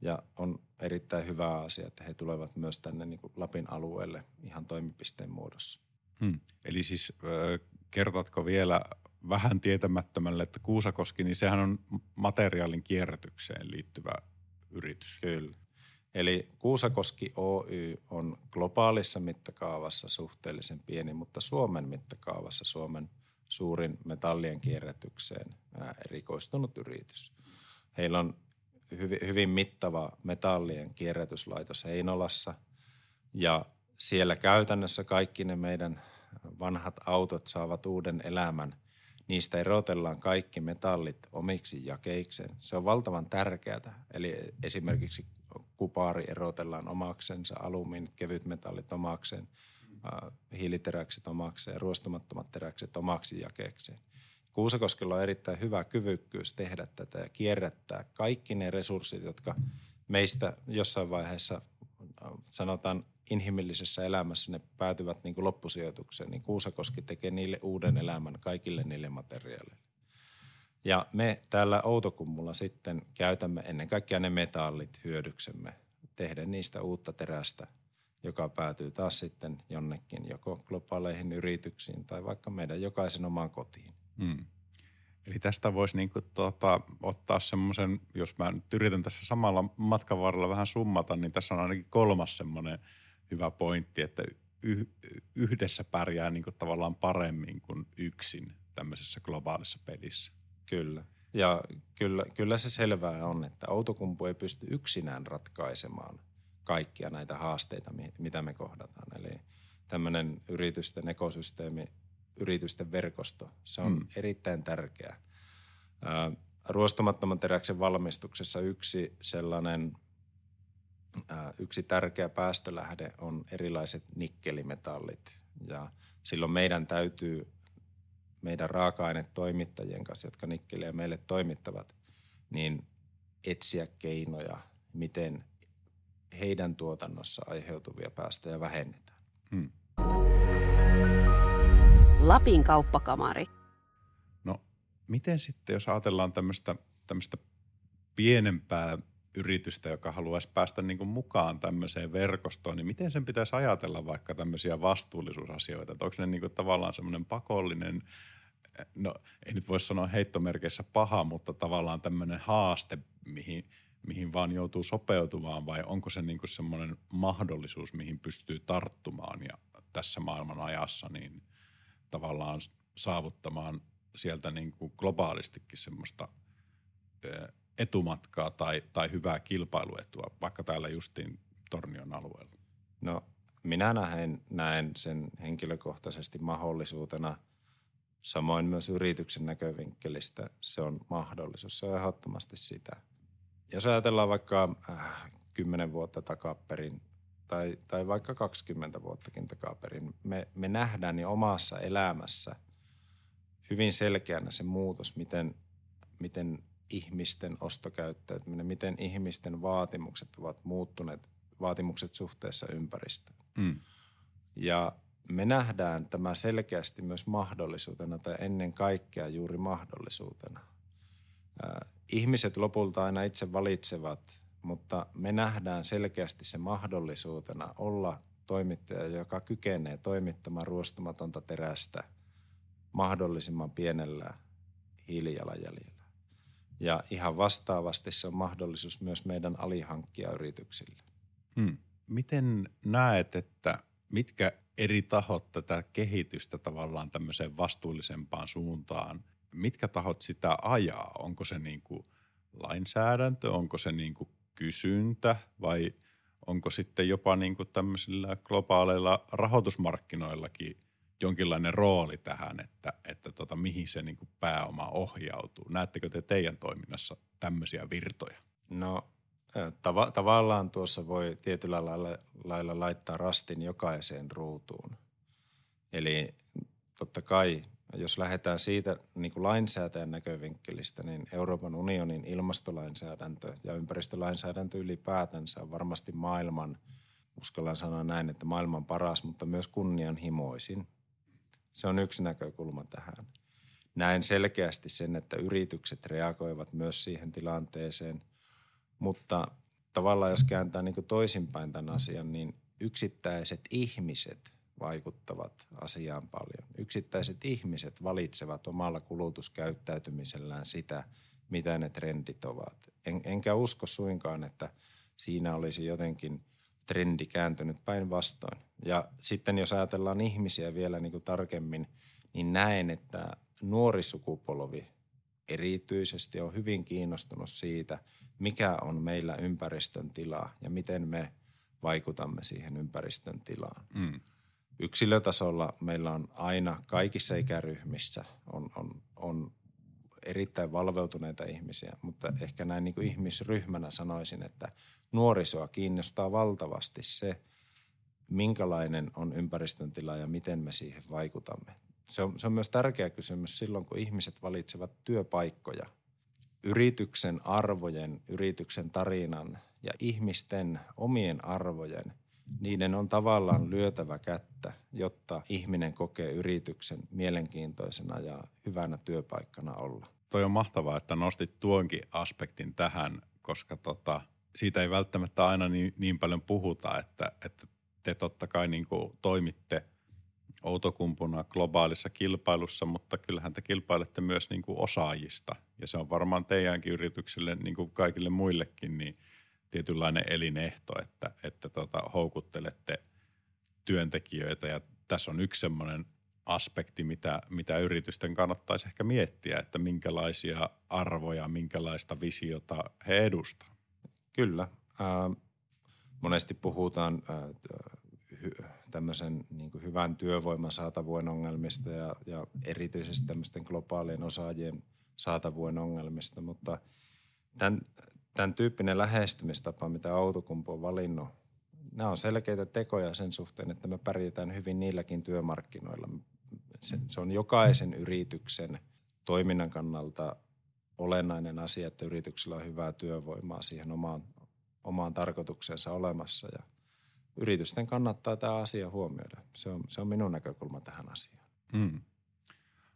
ja 0.00 0.22
on 0.36 0.58
erittäin 0.80 1.26
hyvä 1.26 1.60
asia, 1.60 1.86
että 1.86 2.04
he 2.04 2.14
tulevat 2.14 2.56
myös 2.56 2.78
tänne 2.78 3.06
niin 3.06 3.20
kuin 3.20 3.32
Lapin 3.36 3.70
alueelle 3.70 4.24
ihan 4.42 4.66
toimipisteen 4.66 5.30
muodossa. 5.30 5.80
Hmm. 6.24 6.40
Eli 6.64 6.82
siis 6.82 7.12
äh, 7.24 7.68
kertotko 7.90 8.44
vielä 8.44 8.80
vähän 9.28 9.60
tietämättömälle, 9.60 10.42
että 10.42 10.60
Kuusakoski, 10.62 11.24
niin 11.24 11.36
sehän 11.36 11.58
on 11.58 11.78
materiaalin 12.14 12.82
kierrätykseen 12.82 13.70
liittyvä 13.70 14.12
yritys. 14.70 15.18
Kyllä. 15.22 15.54
Eli 16.14 16.48
Kuusakoski 16.58 17.32
Oy 17.36 17.96
on 18.10 18.36
globaalissa 18.50 19.20
mittakaavassa 19.20 20.08
suhteellisen 20.08 20.80
pieni, 20.80 21.12
mutta 21.12 21.40
Suomen 21.40 21.88
mittakaavassa 21.88 22.64
Suomen 22.64 23.10
suurin 23.48 23.98
metallien 24.04 24.60
kierrätykseen 24.60 25.54
erikoistunut 26.06 26.78
yritys. 26.78 27.32
Heillä 27.98 28.18
on 28.18 28.34
hyvin, 29.00 29.50
mittava 29.50 30.12
metallien 30.22 30.94
kierrätyslaitos 30.94 31.84
Heinolassa 31.84 32.54
ja 33.34 33.66
siellä 33.98 34.36
käytännössä 34.36 35.04
kaikki 35.04 35.44
ne 35.44 35.56
meidän 35.56 36.02
vanhat 36.58 37.00
autot 37.06 37.46
saavat 37.46 37.86
uuden 37.86 38.20
elämän– 38.24 38.74
niistä 39.28 39.58
erotellaan 39.58 40.20
kaikki 40.20 40.60
metallit 40.60 41.28
omiksi 41.32 41.86
jakeikseen. 41.86 42.50
Se 42.60 42.76
on 42.76 42.84
valtavan 42.84 43.26
tärkeää. 43.26 44.04
Eli 44.14 44.36
esimerkiksi 44.62 45.26
kupaari 45.76 46.24
erotellaan 46.28 46.88
omaksensa, 46.88 47.54
alumiinit, 47.60 48.14
kevyt 48.16 48.44
metallit 48.46 48.92
omakseen, 48.92 49.48
hiiliteräkset 50.58 51.26
omakseen, 51.26 51.80
ruostumattomat 51.80 52.52
teräkset 52.52 52.96
omaksi 52.96 53.40
jakeekseen. 53.40 53.98
Kuusakoskella 54.52 55.14
on 55.14 55.22
erittäin 55.22 55.60
hyvä 55.60 55.84
kyvykkyys 55.84 56.52
tehdä 56.52 56.86
tätä 56.96 57.18
ja 57.18 57.28
kierrättää 57.28 58.04
kaikki 58.14 58.54
ne 58.54 58.70
resurssit, 58.70 59.22
jotka 59.22 59.54
meistä 60.08 60.56
jossain 60.66 61.10
vaiheessa 61.10 61.62
sanotaan 62.44 63.04
inhimillisessä 63.30 64.04
elämässä 64.04 64.52
ne 64.52 64.60
päätyvät 64.78 65.24
niin 65.24 65.34
kuin 65.34 65.44
loppusijoitukseen, 65.44 66.30
niin 66.30 66.42
Kuusakoski 66.42 67.02
tekee 67.02 67.30
niille 67.30 67.58
uuden 67.62 67.96
elämän 67.96 68.34
kaikille 68.40 68.82
niille 68.82 69.08
materiaaleille. 69.08 69.76
Ja 70.84 71.06
me 71.12 71.42
täällä 71.50 71.82
Outokummulla 71.82 72.54
sitten 72.54 73.02
käytämme 73.14 73.60
ennen 73.60 73.88
kaikkea 73.88 74.20
ne 74.20 74.30
metallit 74.30 75.00
hyödyksemme, 75.04 75.72
tehdä 76.16 76.44
niistä 76.44 76.82
uutta 76.82 77.12
terästä, 77.12 77.66
joka 78.22 78.48
päätyy 78.48 78.90
taas 78.90 79.18
sitten 79.18 79.58
jonnekin 79.70 80.28
joko 80.30 80.56
globaaleihin 80.56 81.32
yrityksiin 81.32 82.04
tai 82.04 82.24
vaikka 82.24 82.50
meidän 82.50 82.82
jokaisen 82.82 83.24
omaan 83.24 83.50
kotiin. 83.50 83.94
Hmm. 84.18 84.46
Eli 85.26 85.38
tästä 85.38 85.74
voisi 85.74 85.96
niin 85.96 86.10
kuin 86.10 86.24
tuota, 86.34 86.80
ottaa 87.02 87.40
semmoisen, 87.40 88.00
jos 88.14 88.38
mä 88.38 88.52
nyt 88.52 88.74
yritän 88.74 89.02
tässä 89.02 89.26
samalla 89.26 89.64
matkan 89.76 90.18
varrella 90.18 90.48
vähän 90.48 90.66
summata, 90.66 91.16
niin 91.16 91.32
tässä 91.32 91.54
on 91.54 91.60
ainakin 91.60 91.86
kolmas 91.90 92.36
semmoinen– 92.36 92.78
hyvä 93.30 93.50
pointti, 93.50 94.02
että 94.02 94.22
yhdessä 95.34 95.84
pärjää 95.84 96.30
niin 96.30 96.42
kuin 96.42 96.56
tavallaan 96.58 96.94
paremmin 96.94 97.60
kuin 97.60 97.86
yksin 97.96 98.52
tämmöisessä 98.74 99.20
globaalissa 99.20 99.78
pelissä. 99.86 100.32
Kyllä. 100.70 101.04
Ja 101.34 101.62
kyllä, 101.98 102.24
kyllä 102.34 102.58
se 102.58 102.70
selvää 102.70 103.26
on, 103.26 103.44
että 103.44 103.66
Outokumpu 103.68 104.26
ei 104.26 104.34
pysty 104.34 104.66
yksinään 104.70 105.26
ratkaisemaan 105.26 106.18
kaikkia 106.68 107.10
näitä 107.10 107.38
haasteita, 107.38 107.94
mitä 108.18 108.42
me 108.42 108.54
kohdataan. 108.54 109.20
Eli 109.20 109.40
tämmöinen 109.88 110.40
yritysten 110.48 111.08
ekosysteemi, 111.08 111.84
yritysten 112.40 112.92
verkosto, 112.92 113.50
se 113.64 113.80
on 113.80 113.92
mm. 113.92 114.06
erittäin 114.16 114.62
tärkeä. 114.62 115.16
Ruostumattoman 116.68 117.40
teräksen 117.40 117.78
valmistuksessa 117.78 118.60
yksi 118.60 119.16
sellainen– 119.20 119.92
yksi 121.58 121.82
tärkeä 121.82 122.28
päästölähde 122.28 123.12
on 123.18 123.44
erilaiset 123.52 124.04
nikkelimetallit. 124.16 125.40
Ja 125.66 125.90
silloin 126.22 126.52
meidän 126.52 126.86
täytyy 126.86 127.46
meidän 128.42 128.70
raaka-ainetoimittajien 128.70 130.04
kanssa, 130.04 130.26
jotka 130.26 130.46
nikkeliä 130.46 130.92
meille 130.92 131.18
toimittavat, 131.26 131.94
niin 132.50 132.86
etsiä 133.44 133.86
keinoja, 133.98 134.58
miten 134.92 135.44
heidän 136.40 136.76
tuotannossa 136.76 137.42
aiheutuvia 137.46 138.10
päästöjä 138.10 138.60
vähennetään. 138.60 139.18
Hmm. 139.50 139.70
Lapin 142.20 142.64
kauppakamari. 142.64 143.46
No, 144.44 144.60
miten 145.08 145.38
sitten, 145.38 145.74
jos 145.74 145.88
ajatellaan 145.88 146.32
tämmöistä, 146.32 146.74
tämmöistä 147.06 147.36
pienempää 148.16 148.98
yritystä, 149.34 149.88
joka 149.88 150.12
haluaisi 150.12 150.48
päästä 150.54 150.82
niin 150.82 150.98
kuin 150.98 151.08
mukaan 151.08 151.60
tämmöiseen 151.60 152.12
verkostoon, 152.12 152.76
niin 152.76 152.86
miten 152.86 153.10
sen 153.10 153.24
pitäisi 153.24 153.56
ajatella 153.56 154.06
vaikka 154.06 154.34
tämmöisiä 154.34 154.80
vastuullisuusasioita? 154.80 155.92
Että 155.92 156.04
onko 156.04 156.16
ne 156.18 156.26
niin 156.26 156.40
kuin 156.40 156.52
tavallaan 156.52 156.94
semmoinen 156.94 157.24
pakollinen, 157.24 158.02
no 158.94 159.14
ei 159.46 159.54
nyt 159.54 159.68
voi 159.68 159.80
sanoa 159.80 160.06
heittomerkeissä 160.06 160.82
paha, 160.82 161.24
mutta 161.24 161.52
tavallaan 161.52 162.00
tämmöinen 162.00 162.40
haaste, 162.42 162.98
mihin, 163.24 163.64
mihin 164.08 164.32
vaan 164.32 164.52
joutuu 164.52 164.82
sopeutumaan 164.82 165.66
vai 165.66 165.82
onko 165.86 166.10
se 166.10 166.22
niin 166.22 166.38
semmoinen 166.44 166.96
mahdollisuus, 167.12 167.92
mihin 167.92 168.18
pystyy 168.18 168.60
tarttumaan 168.60 169.40
ja 169.40 169.58
tässä 169.92 170.20
maailman 170.20 170.60
ajassa 170.60 171.08
niin 171.08 171.42
tavallaan 172.10 172.60
saavuttamaan 172.96 173.80
sieltä 174.16 174.50
niin 174.50 174.72
kuin 174.72 174.92
globaalistikin 174.96 175.78
semmoista 175.78 176.28
etumatkaa 177.78 178.50
tai, 178.50 178.82
tai 178.92 179.10
hyvää 179.10 179.40
kilpailuetua, 179.40 180.36
vaikka 180.40 180.64
täällä 180.64 180.88
justiin 180.88 181.38
Tornion 181.70 182.12
alueella? 182.12 182.56
No 183.00 183.24
minä 183.62 183.92
näen, 183.92 184.42
näen 184.50 184.90
sen 184.96 185.30
henkilökohtaisesti 185.40 186.38
mahdollisuutena, 186.38 187.36
samoin 188.22 188.66
myös 188.66 188.88
yrityksen 188.88 189.46
näkövinkkelistä 189.46 190.50
se 190.60 190.82
on 190.82 191.00
mahdollisuus, 191.10 191.78
se 191.78 191.86
on 191.86 191.96
ehdottomasti 191.96 192.56
sitä. 192.56 192.96
Jos 193.72 193.86
ajatellaan 193.86 194.28
vaikka 194.28 194.74
äh, 194.90 195.30
kymmenen 195.54 195.92
vuotta 195.92 196.22
takaperin, 196.22 197.00
tai, 197.48 197.78
tai 197.88 198.06
vaikka 198.06 198.34
20 198.34 199.02
vuottakin 199.02 199.48
takaperin, 199.48 200.14
me, 200.24 200.48
me 200.54 200.68
nähdään 200.68 201.16
niin 201.16 201.26
omassa 201.26 201.80
elämässä 201.80 202.56
hyvin 203.70 203.92
selkeänä 203.92 204.50
se 204.50 204.62
muutos, 204.62 205.16
miten, 205.16 205.54
miten 206.18 206.58
ihmisten 206.90 207.56
ostokäyttäytyminen, 207.60 208.66
miten 208.66 208.94
ihmisten 208.98 209.62
vaatimukset 209.62 210.28
ovat 210.38 210.64
muuttuneet, 210.64 211.28
vaatimukset 211.60 212.14
suhteessa 212.14 212.66
ympäristöön. 212.72 213.38
Mm. 213.56 213.80
Ja 214.56 214.92
me 215.32 215.44
nähdään 215.44 216.06
tämä 216.06 216.34
selkeästi 216.34 217.02
myös 217.02 217.26
mahdollisuutena 217.26 218.18
tai 218.18 218.34
ennen 218.38 218.72
kaikkea 218.72 219.28
juuri 219.28 219.58
mahdollisuutena. 219.58 220.60
Ihmiset 222.12 222.56
lopulta 222.56 223.04
aina 223.04 223.22
itse 223.22 223.52
valitsevat, 223.52 224.40
mutta 224.62 225.06
me 225.14 225.32
nähdään 225.32 225.84
selkeästi 225.84 226.44
se 226.44 226.58
mahdollisuutena 226.58 227.74
olla 227.76 228.22
toimittaja, 228.46 229.06
joka 229.06 229.40
kykenee 229.40 229.96
toimittamaan 229.96 230.66
ruostumatonta 230.66 231.40
terästä 231.40 232.04
mahdollisimman 232.92 233.70
pienellä 233.70 234.34
hiilijalanjäljellä. 235.08 236.04
Ja 236.80 237.04
ihan 237.10 237.36
vastaavasti 237.36 238.12
se 238.12 238.26
on 238.26 238.34
mahdollisuus 238.34 239.00
myös 239.00 239.24
meidän 239.24 239.60
alihankkijayrityksille. 239.60 241.02
Hmm. 241.56 241.78
Miten 242.06 242.68
näet, 242.84 243.36
että 243.36 243.82
mitkä 244.12 244.52
eri 244.78 245.02
tahot 245.02 245.52
tätä 245.52 245.82
kehitystä 245.92 246.58
tavallaan 246.58 247.10
tämmöiseen 247.10 247.56
vastuullisempaan 247.56 248.48
suuntaan, 248.48 249.24
mitkä 249.52 249.88
tahot 249.88 250.20
sitä 250.22 250.56
ajaa? 250.62 251.12
Onko 251.18 251.44
se 251.44 251.58
niin 251.58 251.82
kuin 251.82 252.06
lainsäädäntö, 252.52 253.50
onko 253.50 253.78
se 253.78 253.92
niin 253.92 254.14
kuin 254.14 254.28
kysyntä 254.54 255.36
vai 255.60 255.94
onko 256.46 256.70
sitten 256.70 257.08
jopa 257.08 257.36
niin 257.36 257.56
kuin 257.56 257.68
tämmöisillä 257.72 258.36
globaaleilla 258.36 259.24
rahoitusmarkkinoillakin 259.32 260.80
jonkinlainen 261.20 261.74
rooli 261.74 262.18
tähän, 262.18 262.60
että, 262.60 262.92
että 263.08 263.32
tota, 263.32 263.56
mihin 263.56 263.88
se 263.88 264.02
niin 264.02 264.16
kuin 264.16 264.28
pääoma 264.40 264.88
ohjautuu? 264.88 265.66
Näettekö 265.68 266.08
te 266.08 266.22
teidän 266.22 266.58
toiminnassa 266.58 267.16
tämmöisiä 267.40 267.86
virtoja? 267.90 268.38
No 268.70 269.08
Tava, 269.82 270.10
tavallaan 270.10 270.70
tuossa 270.70 271.06
voi 271.06 271.38
tietyllä 271.42 271.84
lailla, 271.84 272.18
lailla 272.44 272.80
laittaa 272.80 273.16
rastin 273.16 273.62
jokaiseen 273.62 274.30
ruutuun. 274.30 274.96
Eli 275.92 276.34
totta 276.98 277.22
kai, 277.22 277.62
jos 277.94 278.18
lähdetään 278.18 278.58
siitä 278.58 278.96
niin 279.14 279.32
kuin 279.32 279.42
lainsäätäjän 279.42 280.10
näkövinkkelistä, 280.10 281.02
niin 281.02 281.26
Euroopan 281.32 281.74
unionin 281.74 282.24
ilmastolainsäädäntö 282.24 283.54
ja 283.64 283.74
ympäristölainsäädäntö 283.74 284.78
ylipäätänsä 284.78 285.62
on 285.62 285.70
varmasti 285.70 286.12
maailman, 286.12 286.78
uskallan 287.40 287.76
sanoa 287.76 288.04
näin, 288.04 288.30
että 288.30 288.46
maailman 288.46 288.84
paras, 288.84 289.24
mutta 289.24 289.46
myös 289.46 289.68
kunnianhimoisin. 289.68 290.86
Se 291.72 291.86
on 291.86 291.98
yksi 291.98 292.22
näkökulma 292.22 292.84
tähän. 292.84 293.26
Näen 293.94 294.22
selkeästi 294.22 294.88
sen, 294.88 295.16
että 295.16 295.36
yritykset 295.36 296.06
reagoivat 296.06 296.72
myös 296.72 297.04
siihen 297.04 297.32
tilanteeseen– 297.32 298.22
mutta 298.98 299.48
tavallaan 299.92 300.30
jos 300.30 300.44
kääntää 300.44 300.82
niin 300.82 300.94
toisinpäin 301.08 301.72
tämän 301.72 301.94
asian, 301.94 302.32
niin 302.32 302.54
yksittäiset 302.80 303.60
ihmiset 303.70 304.50
vaikuttavat 304.80 305.66
asiaan 305.80 306.28
paljon. 306.28 306.68
Yksittäiset 306.78 307.44
ihmiset 307.44 308.02
valitsevat 308.02 308.66
omalla 308.66 309.00
kulutuskäyttäytymisellään 309.00 310.66
sitä, 310.66 311.04
mitä 311.50 311.78
ne 311.78 311.90
trendit 311.90 312.44
ovat. 312.44 312.92
En, 313.06 313.20
enkä 313.24 313.54
usko 313.54 313.86
suinkaan, 313.86 314.44
että 314.44 314.70
siinä 315.16 315.54
olisi 315.54 315.86
jotenkin 315.86 316.40
trendi 316.86 317.26
kääntynyt 317.26 317.84
päinvastoin. 317.84 318.58
Ja 318.84 319.08
sitten 319.20 319.58
jos 319.58 319.72
ajatellaan 319.72 320.20
ihmisiä 320.20 320.74
vielä 320.74 321.00
niin 321.00 321.12
kuin 321.12 321.24
tarkemmin, 321.24 321.86
niin 322.32 322.52
näen, 322.52 322.90
että 322.90 323.36
nuori 323.62 324.02
sukupolvi 324.02 324.88
erityisesti 325.48 326.40
on 326.40 326.54
hyvin 326.54 326.84
kiinnostunut 326.84 327.50
siitä, 327.50 327.98
mikä 328.38 328.76
on 328.82 329.02
meillä 329.02 329.34
ympäristön 329.34 330.10
tila 330.10 330.50
ja 330.60 330.70
miten 330.70 331.08
me 331.08 331.32
vaikutamme 331.82 332.42
siihen 332.42 332.76
ympäristön 332.76 333.40
tilaan. 333.40 333.86
Mm. 333.94 334.20
Yksilötasolla 334.78 335.74
meillä 335.80 336.12
on 336.12 336.28
aina 336.34 336.82
kaikissa 336.86 337.36
ikäryhmissä 337.36 338.24
on, 338.52 338.70
on, 338.76 339.02
on 339.16 339.52
erittäin 340.26 340.72
valveutuneita 340.72 341.44
ihmisiä, 341.44 341.96
mutta 342.02 342.32
ehkä 342.40 342.64
näin 342.64 342.84
niin 342.84 342.94
kuin 342.94 343.06
ihmisryhmänä 343.06 343.90
sanoisin, 343.90 344.42
että 344.42 344.72
nuorisoa 345.12 345.68
kiinnostaa 345.68 346.32
valtavasti 346.32 347.02
se, 347.02 347.40
minkälainen 348.30 349.10
on 349.16 349.32
ympäristön 349.32 349.92
tila 349.92 350.16
ja 350.16 350.26
miten 350.26 350.58
me 350.58 350.72
siihen 350.72 351.02
vaikutamme. 351.10 351.72
Se 352.10 352.22
on, 352.22 352.38
se 352.38 352.46
on 352.46 352.52
myös 352.52 352.68
tärkeä 352.68 353.10
kysymys 353.10 353.58
silloin, 353.58 353.84
kun 353.84 353.98
ihmiset 353.98 354.42
valitsevat 354.42 355.04
työpaikkoja. 355.04 355.86
Yrityksen 356.62 357.40
arvojen, 357.46 358.20
yrityksen 358.28 358.90
tarinan 358.90 359.58
ja 359.82 359.92
ihmisten 359.98 360.80
omien 360.96 361.44
arvojen, 361.44 362.12
niiden 362.60 362.94
on 362.94 363.08
tavallaan 363.08 363.70
lyötävä 363.70 364.18
kättä, 364.18 364.72
jotta 364.92 365.42
ihminen 365.48 365.94
kokee 365.94 366.32
yrityksen 366.32 366.98
mielenkiintoisena 367.10 368.18
ja 368.18 368.44
hyvänä 368.66 368.98
työpaikkana 369.04 369.74
olla. 369.74 370.06
Toi 370.30 370.44
on 370.44 370.50
mahtavaa, 370.50 370.96
että 370.96 371.16
nostit 371.16 371.60
tuonkin 371.60 372.00
aspektin 372.12 372.74
tähän, 372.74 373.22
koska 373.42 373.76
tota, 373.76 374.20
siitä 374.56 374.82
ei 374.82 374.90
välttämättä 374.90 375.46
aina 375.46 375.68
niin, 375.68 375.94
niin 375.98 376.18
paljon 376.18 376.42
puhuta, 376.42 376.98
että, 376.98 377.32
että 377.44 377.66
te 378.02 378.14
totta 378.14 378.46
kai 378.46 378.68
niin 378.68 378.86
kuin 378.86 379.18
toimitte– 379.22 379.84
Outokumpuna 380.62 381.44
globaalissa 381.44 382.10
kilpailussa, 382.10 382.86
mutta 382.86 383.18
kyllähän 383.18 383.52
te 383.52 383.62
kilpailette 383.62 384.20
myös 384.20 384.50
niin 384.50 384.62
kuin 384.62 384.78
osaajista. 384.78 385.56
Ja 385.80 385.86
se 385.86 385.98
on 385.98 386.10
varmaan 386.10 386.44
teidänkin 386.44 386.92
yritykselle, 386.92 387.54
niin 387.54 387.74
kuin 387.74 387.90
kaikille 387.90 388.30
muillekin, 388.30 388.98
niin 388.98 389.14
tietynlainen 389.70 390.24
elinehto, 390.30 390.92
että, 391.02 391.30
että 391.42 391.68
tota, 391.68 391.98
houkuttelette 392.14 393.02
työntekijöitä. 393.84 394.66
Ja 394.66 394.80
tässä 395.08 395.30
on 395.30 395.40
yksi 395.40 395.60
semmoinen 395.60 396.06
aspekti, 396.46 397.04
mitä, 397.04 397.40
mitä 397.50 397.78
yritysten 397.78 398.34
kannattaisi 398.34 398.88
ehkä 398.88 399.04
miettiä, 399.04 399.58
että 399.58 399.78
minkälaisia 399.78 400.70
arvoja, 400.88 401.48
minkälaista 401.48 402.20
visiota 402.20 402.84
he 403.06 403.18
edustavat. 403.18 403.72
Kyllä. 404.32 404.62
Äh, 404.62 405.36
monesti 406.20 406.54
puhutaan 406.54 407.22
äh, 407.30 407.98
tämmöisen 408.90 409.44
niin 409.50 409.70
kuin 409.70 409.84
hyvän 409.84 410.16
työvoiman 410.16 410.72
saatavuuden 410.72 411.28
ongelmista 411.28 411.90
ja, 411.90 412.16
ja 412.26 412.46
erityisesti 412.64 413.26
tämmöisten 413.26 413.62
globaalien 413.62 414.22
osaajien 414.22 414.82
saatavuuden 415.16 415.78
ongelmista, 415.78 416.40
mutta 416.40 416.78
tämän, 417.58 417.80
tämän 418.38 418.54
tyyppinen 418.54 418.98
lähestymistapa, 418.98 419.88
mitä 419.88 420.14
Outokumpu 420.14 420.72
on 420.72 420.82
valinnut, 420.82 421.28
nämä 421.92 422.10
on 422.10 422.16
selkeitä 422.16 422.66
tekoja 422.66 423.14
sen 423.14 423.32
suhteen, 423.32 423.70
että 423.70 423.88
me 423.88 423.98
pärjätään 423.98 424.54
hyvin 424.54 424.80
niilläkin 424.80 425.22
työmarkkinoilla. 425.22 426.08
Se, 426.80 426.98
se 427.06 427.20
on 427.20 427.32
jokaisen 427.32 427.94
yrityksen 427.94 428.78
toiminnan 429.24 429.70
kannalta 429.70 430.36
olennainen 430.98 431.58
asia, 431.58 431.86
että 431.86 432.04
yrityksellä 432.04 432.56
on 432.56 432.64
hyvää 432.64 432.92
työvoimaa 432.92 433.62
siihen 433.62 433.92
omaan, 433.92 434.22
omaan 434.84 435.14
tarkoituksensa 435.14 435.92
olemassa 435.92 436.48
ja– 436.52 436.62
yritysten 437.40 437.86
kannattaa 437.86 438.36
tämä 438.36 438.56
asia 438.56 438.90
huomioida. 438.90 439.40
Se 439.52 439.70
on, 439.70 439.84
se 439.88 440.00
on 440.00 440.08
minun 440.08 440.32
näkökulma 440.32 440.80
tähän 440.80 441.12
asiaan. 441.12 441.44
Mm. 441.72 442.00